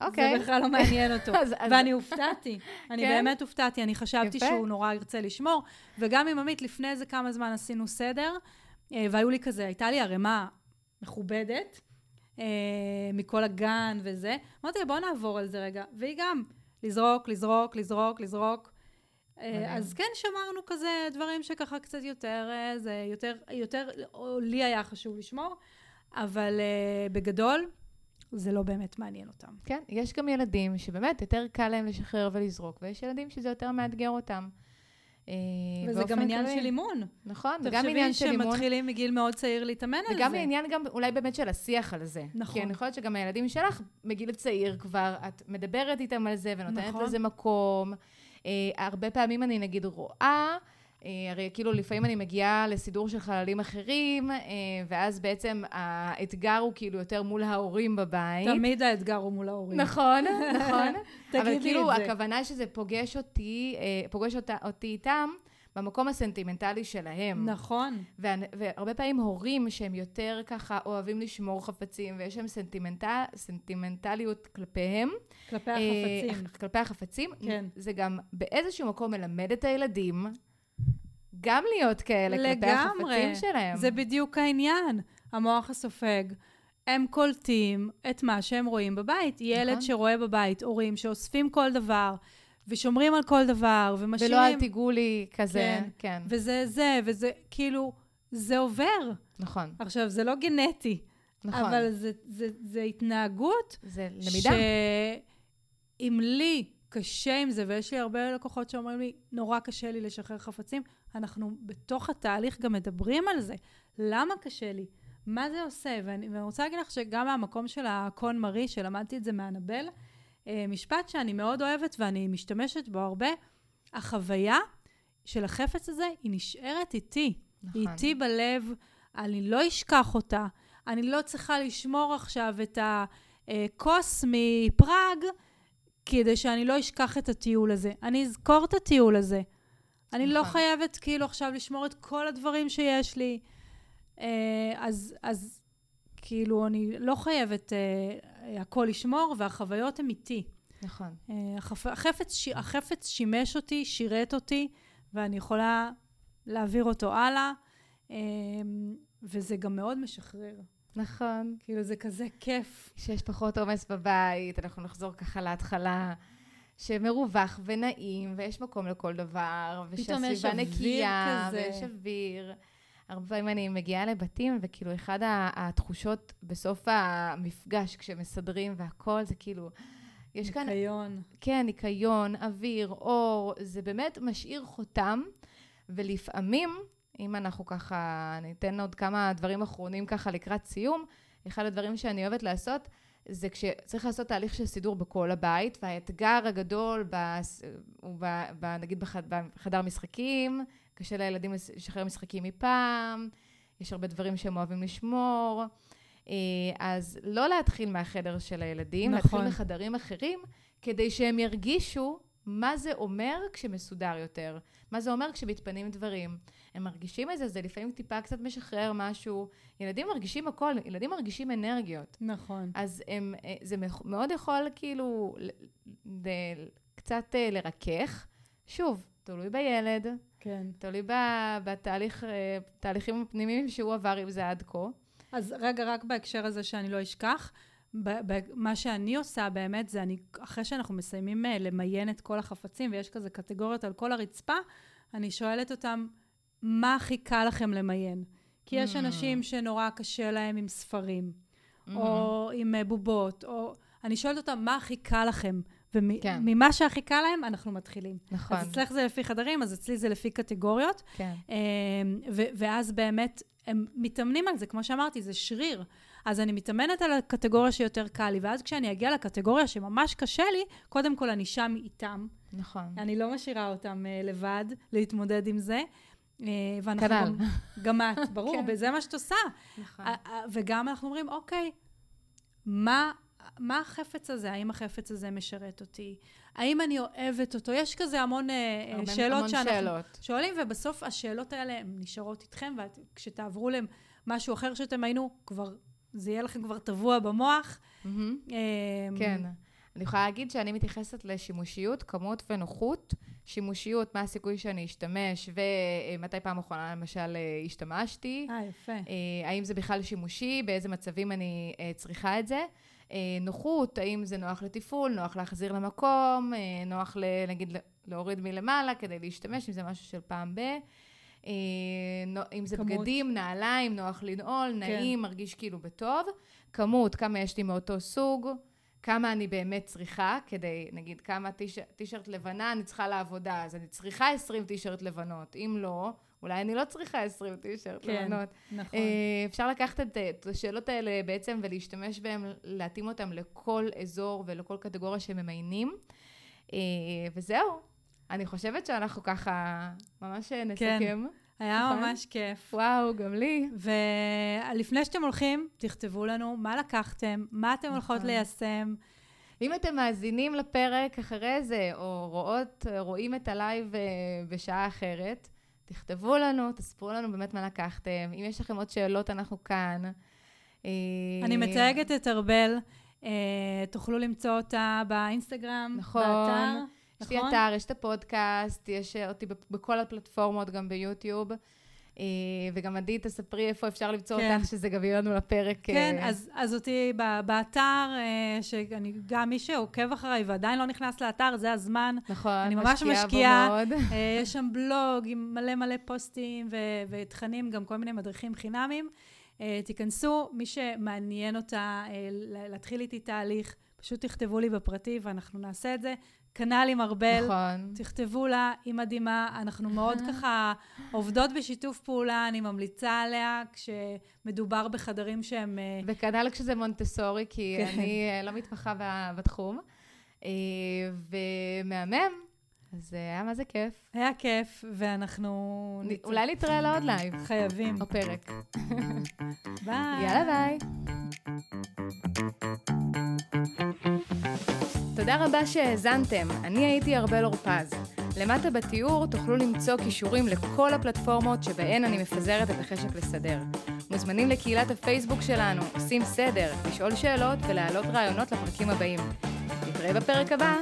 [0.00, 0.38] אוקיי.
[0.38, 1.32] זה בכלל לא מעניין אותו.
[1.42, 2.58] אז- אז- ואני הופתעתי.
[2.90, 3.08] אני כן?
[3.08, 4.46] באמת הופתעתי, אני חשבתי יפה.
[4.46, 5.62] שהוא נורא ירצה לשמור.
[5.98, 8.34] וגם עם עמית, לפני איזה כמה זמן עשינו סדר,
[8.92, 10.46] אה, והיו לי כזה, הייתה לי ערימה
[11.02, 11.80] מכובדת
[12.38, 12.44] אה,
[13.12, 14.36] מכל הגן וזה.
[14.64, 15.84] אמרתי לה, בוא נעבור על זה רגע.
[15.98, 16.42] והיא גם,
[16.82, 18.70] לזרוק, לזרוק, לזרוק, לזרוק.
[19.40, 19.76] אה.
[19.76, 23.88] אז כן שמרנו כזה דברים שככה קצת יותר, זה יותר, יותר,
[24.40, 25.56] לי היה חשוב לשמור,
[26.14, 26.60] אבל
[27.12, 27.70] בגדול,
[28.32, 29.52] זה לא באמת מעניין אותם.
[29.64, 34.10] כן, יש גם ילדים שבאמת יותר קל להם לשחרר ולזרוק, ויש ילדים שזה יותר מאתגר
[34.10, 34.48] אותם.
[35.28, 35.34] אה,
[35.88, 36.58] וזה גם עניין כללי.
[36.58, 37.02] של אימון.
[37.26, 38.38] נכון, זה גם עניין של אימון.
[38.38, 40.20] תחשבי שמתחילים מגיל מאוד צעיר להתאמן על זה.
[40.20, 42.24] וגם עניין גם אולי באמת של השיח על זה.
[42.34, 42.54] נכון.
[42.54, 46.88] כי אני חושבת שגם הילדים שלך, בגיל צעיר כבר, את מדברת איתם על זה ונותנת
[46.88, 47.04] נכון.
[47.04, 47.92] לזה מקום.
[48.46, 50.56] אה, הרבה פעמים אני נגיד רואה אה,
[51.30, 54.36] הרי כאילו לפעמים אני מגיעה לסידור של חללים אחרים, אה,
[54.88, 58.48] ואז בעצם האתגר הוא כאילו יותר מול ההורים בבית.
[58.48, 59.80] תמיד האתגר הוא מול ההורים.
[59.80, 60.24] נכון,
[60.60, 60.92] נכון.
[61.32, 62.04] תגידי אבל כאילו את זה.
[62.04, 65.28] הכוונה שזה פוגש אותי, אה, פוגש אותה, אותי איתם
[65.76, 67.48] במקום הסנטימנטלי שלהם.
[67.48, 67.98] נכון.
[68.18, 68.24] ואנ-
[68.58, 75.10] והרבה פעמים הורים שהם יותר ככה אוהבים לשמור חפצים, ויש להם סנטימנטל, סנטימנטליות כלפיהם.
[75.50, 76.46] כלפי אה, החפצים.
[76.60, 77.30] כלפי החפצים.
[77.40, 77.64] כן.
[77.76, 80.26] זה גם באיזשהו מקום מלמד את הילדים
[81.40, 83.26] גם להיות כאלה כלפי לגמרי.
[83.26, 83.76] החפצים שלהם.
[83.76, 85.00] זה בדיוק העניין.
[85.32, 86.24] המוח הסופג.
[86.86, 89.40] הם קולטים את מה שהם רואים בבית.
[89.40, 89.80] ילד נכון.
[89.80, 92.14] שרואה בבית הורים שאוספים כל דבר,
[92.68, 94.36] ושומרים על כל דבר, ומשאירים...
[94.36, 95.58] ולא אל תיגעו לי כזה.
[95.58, 95.88] כן.
[95.98, 96.22] כן.
[96.26, 97.92] וזה זה, וזה כאילו,
[98.30, 99.10] זה עובר.
[99.38, 101.02] נכון, עכשיו, זה לא גנטי,
[101.44, 101.64] נכון.
[101.64, 104.50] אבל זה, זה, זה התנהגות זה למידה.
[106.00, 110.38] שאם לי קשה עם זה, ויש לי הרבה לקוחות שאומרים לי, נורא קשה לי לשחרר
[110.38, 110.82] חפצים,
[111.14, 113.54] אנחנו בתוך התהליך גם מדברים על זה.
[113.98, 114.86] למה קשה לי?
[115.26, 116.00] מה זה עושה?
[116.04, 119.86] ואני, ואני רוצה להגיד לך שגם מהמקום של הקון מרי, שלמדתי את זה מאנבל,
[120.48, 123.28] אה, משפט שאני מאוד אוהבת ואני משתמשת בו הרבה,
[123.92, 124.58] החוויה
[125.24, 127.34] של החפץ הזה, היא נשארת איתי.
[127.62, 127.80] נכון.
[127.80, 128.72] היא איתי בלב,
[129.16, 130.46] אני לא אשכח אותה.
[130.86, 132.78] אני לא צריכה לשמור עכשיו את
[133.48, 135.18] הכוס מפראג
[136.10, 137.92] כדי שאני לא אשכח את הטיול הזה.
[138.02, 139.42] אני אזכור את הטיול הזה.
[140.12, 140.52] אני לא נכון.
[140.52, 143.38] חייבת כאילו עכשיו לשמור את כל הדברים שיש לי.
[144.20, 145.60] אה, אז, אז
[146.16, 150.46] כאילו, אני לא חייבת אה, הכל לשמור, והחוויות הן איתי.
[150.82, 151.14] נכון.
[151.30, 151.86] אה, החפ...
[151.86, 152.48] החפץ, ש...
[152.48, 154.68] החפץ שימש אותי, שירת אותי,
[155.14, 155.90] ואני יכולה
[156.46, 157.52] להעביר אותו הלאה,
[158.10, 158.16] אה,
[159.22, 160.54] וזה גם מאוד משחרר.
[160.96, 161.56] נכון.
[161.64, 162.90] כאילו, זה כזה כיף.
[162.96, 166.14] כשיש פחות עומס בבית, אנחנו נחזור ככה להתחלה,
[166.78, 171.56] שמרווח ונעים, ויש מקום לכל דבר, ושהסביבה נקייה, כזה.
[171.56, 172.54] ויש אוויר.
[173.08, 175.18] הרבה פעמים אני מגיעה לבתים, וכאילו, אחד
[175.56, 179.70] התחושות בסוף המפגש, כשמסדרים והכל, זה כאילו,
[180.34, 181.22] יש כאן ניקיון.
[181.40, 185.22] כן, ניקיון, אוויר, אור, זה באמת משאיר חותם,
[185.88, 186.70] ולפעמים,
[187.20, 191.04] אם אנחנו ככה, ניתן עוד כמה דברים אחרונים ככה לקראת סיום,
[191.46, 192.88] אחד הדברים שאני אוהבת לעשות,
[193.28, 197.62] זה כשצריך לעשות תהליך של סידור בכל הבית, והאתגר הגדול בס...
[198.00, 198.42] הוא ב...
[198.60, 198.66] ב...
[198.66, 199.16] נגיד בח...
[199.16, 200.64] בחדר משחקים,
[200.94, 203.28] קשה לילדים לשחרר משחקים מפעם,
[203.80, 205.64] יש הרבה דברים שהם אוהבים לשמור.
[206.28, 206.34] אה,
[206.78, 209.40] אז לא להתחיל מהחדר של הילדים, נכון.
[209.40, 210.40] להתחיל מחדרים אחרים,
[210.82, 214.58] כדי שהם ירגישו מה זה אומר כשמסודר יותר.
[214.90, 216.38] מה זה אומר כשמתפנים דברים.
[216.74, 219.48] הם מרגישים את זה, זה לפעמים טיפה קצת משחרר משהו.
[219.80, 222.16] ילדים מרגישים הכל, ילדים מרגישים אנרגיות.
[222.20, 222.70] נכון.
[222.74, 225.48] אז הם, אה, זה מאוד יכול כאילו ל-
[226.94, 228.26] קצת אה, לרכך.
[228.66, 230.06] שוב, תלוי בילד,
[230.40, 230.66] כן.
[230.78, 232.58] תלוי ב- בתהליך, אה,
[233.22, 234.78] הפנימיים שהוא עבר עם זה עד כה.
[235.32, 237.52] אז רגע, רק בהקשר הזה שאני לא אשכח,
[238.54, 243.10] מה שאני עושה באמת זה אני, אחרי שאנחנו מסיימים אה, למיין את כל החפצים ויש
[243.10, 244.52] כזה קטגוריות על כל הרצפה,
[245.14, 246.06] אני שואלת אותם,
[246.62, 248.24] מה הכי קל לכם למיין?
[248.66, 248.98] כי יש Mm.
[248.98, 251.96] אנשים שנורא קשה להם עם ספרים, Mm-hmm.
[251.96, 253.74] או עם אה, בובות, או...
[254.04, 255.60] אני שואלת אותם, מה הכי קל לכם?
[255.94, 256.14] וממה
[256.66, 256.72] כן.
[256.72, 258.18] שהכי קל להם, אנחנו מתחילים.
[258.30, 261.02] נכון, אז אצלך זה לפי חדרים, אז אצלי זה לפי קטגוריות.
[261.16, 261.34] כן.
[262.32, 265.84] ו- ואז באמת הם מתאמנים על זה, כמו שאמרתי, זה שריר.
[266.28, 270.64] אז אני מתאמנת על הקטגוריה שיותר קל לי, ואז כשאני אגיע לקטגוריה שממש קשה לי,
[270.88, 272.26] קודם כל אני שם איתם.
[272.52, 272.94] נכון.
[272.98, 275.82] אני לא משאירה אותם uh, לבד להתמודד עם זה.
[276.40, 276.44] Uh,
[276.82, 277.24] ואנחנו כנ"ל.
[277.24, 277.36] גם,
[277.82, 278.64] גם את, ברור, כן.
[278.66, 279.34] וזה מה שאת עושה.
[279.78, 280.04] נכון.
[280.52, 281.70] וגם אנחנו אומרים, אוקיי,
[282.66, 283.12] מה,
[283.58, 284.52] מה החפץ הזה?
[284.52, 286.18] האם החפץ הזה משרת אותי?
[286.54, 287.72] האם אני אוהבת אותו?
[287.72, 290.18] יש כזה המון אה, הרבה- שאלות המון שאנחנו שאלות.
[290.20, 292.76] שואלים, ובסוף השאלות האלה הן נשארות איתכם,
[293.12, 293.70] וכשתעברו
[294.26, 295.74] למשהו אחר שאתם היינו, כבר,
[296.14, 297.78] זה יהיה לכם כבר טבוע במוח.
[298.48, 299.42] אמ, כן.
[299.96, 303.14] אני יכולה להגיד שאני מתייחסת לשימושיות, כמות ונוחות.
[303.48, 305.50] שימושיות, מה הסיכוי שאני אשתמש,
[306.18, 308.46] ומתי פעם אחרונה למשל אה, השתמשתי.
[308.50, 308.92] אה, יפה.
[308.92, 312.64] אה, האם זה בכלל שימושי, באיזה מצבים אני אה, צריכה את זה.
[313.40, 316.52] נוחות, האם זה נוח לתפעול, נוח להחזיר למקום,
[316.86, 320.60] נוח ל, נגיד להוריד מלמעלה כדי להשתמש, אם זה משהו של פעם ב...
[321.48, 321.52] אה,
[322.52, 322.88] אם זה כמות.
[322.88, 326.26] בגדים, נעליים, נוח לנעול, נעים, מרגיש כאילו בטוב.
[326.72, 328.48] כמות, כמה יש לי מאותו סוג,
[329.02, 333.86] כמה אני באמת צריכה, כדי, נגיד, כמה טיש- טישרט לבנה אני צריכה לעבודה, אז אני
[333.86, 335.56] צריכה 20 טישרט לבנות.
[335.56, 336.10] אם לא,
[336.42, 338.48] אולי אני לא צריכה 20 טישרט כן, לבנות.
[338.72, 338.98] נכון.
[338.98, 344.76] אה, אפשר לקחת את, את השאלות האלה בעצם ולהשתמש בהן, להתאים אותן לכל אזור ולכל
[344.80, 345.96] קטגוריה שממיינים.
[346.72, 346.78] אה,
[347.34, 347.80] וזהו.
[348.30, 349.88] אני חושבת שאנחנו ככה
[350.22, 350.98] ממש נסכם.
[350.98, 351.18] כן.
[351.58, 351.98] היה נכון?
[351.98, 352.74] ממש כיף.
[352.74, 353.68] וואו, גם לי.
[354.74, 358.26] ולפני שאתם הולכים, תכתבו לנו מה לקחתם, מה אתם הולכות נכון.
[358.26, 358.94] ליישם.
[359.62, 364.00] אם אתם מאזינים לפרק אחרי זה, או רואות, רואים את ה live אה,
[364.48, 365.48] בשעה אחרת,
[365.84, 368.30] תכתבו לנו, תספרו לנו באמת מה לקחתם.
[368.34, 370.02] אם יש לכם עוד שאלות, אנחנו כאן.
[370.84, 370.90] אה,
[371.42, 372.78] אני מתייגת את ארבל,
[373.24, 373.30] אה,
[373.90, 376.22] תוכלו למצוא אותה באינסטגרם, נכון.
[376.22, 376.97] באתר.
[377.20, 377.48] יש לי נכון?
[377.48, 381.52] אתר, יש את הפודקאסט, יש אה, אותי בכל הפלטפורמות, גם ביוטיוב.
[382.18, 382.24] אה,
[382.74, 384.54] וגם עדי, תספרי איפה אפשר למצוא כן.
[384.56, 385.78] אותך, שזה גם יהיה לנו לפרק.
[385.82, 387.12] כן, אה, אז, אז אותי
[387.46, 392.16] באתר, אה, שאני, גם מי שעוקב אחריי ועדיין לא נכנס לאתר, זה הזמן.
[392.28, 393.68] נכון, אני ממש משקיעה.
[393.68, 393.92] בו מאוד.
[394.12, 396.76] אה, יש שם בלוג עם מלא מלא פוסטים ו-
[397.08, 399.08] ותכנים, גם כל מיני מדריכים חינמים.
[399.60, 402.28] אה, תיכנסו, מי שמעניין אותה אה,
[402.68, 406.14] להתחיל איתי תהליך, פשוט תכתבו לי בפרטי ואנחנו נעשה את זה.
[406.54, 407.44] כנ"ל עם ארבל.
[407.44, 407.92] נכון.
[407.94, 410.72] תכתבו לה, היא מדהימה, אנחנו מאוד ככה
[411.10, 415.78] עובדות בשיתוף פעולה, אני ממליצה עליה כשמדובר בחדרים שהם...
[415.78, 417.86] אה, וכנ"ל כשזה מונטסורי, כי כן.
[417.94, 418.94] אני אה, לא מתמחה
[419.36, 419.78] בתחום.
[420.44, 420.50] אה,
[421.84, 422.32] ומהמם,
[422.92, 423.94] אז היה מה זה כיף.
[424.14, 426.02] היה כיף, ואנחנו...
[426.04, 428.00] נ- אולי נתראה לעוד לייב, חייבים.
[428.00, 428.50] או פרק.
[429.84, 430.22] ביי.
[430.24, 430.78] יאללה ביי.
[435.18, 437.90] תודה רבה שהאזנתם, אני הייתי ארבל אורפז.
[438.36, 443.58] למטה בתיאור תוכלו למצוא קישורים לכל הפלטפורמות שבהן אני מפזרת את החשק לסדר.
[444.10, 449.20] מוזמנים לקהילת הפייסבוק שלנו, עושים סדר, לשאול שאלות ולהעלות רעיונות לפרקים הבאים.
[449.88, 450.74] נתראה בפרק הבא.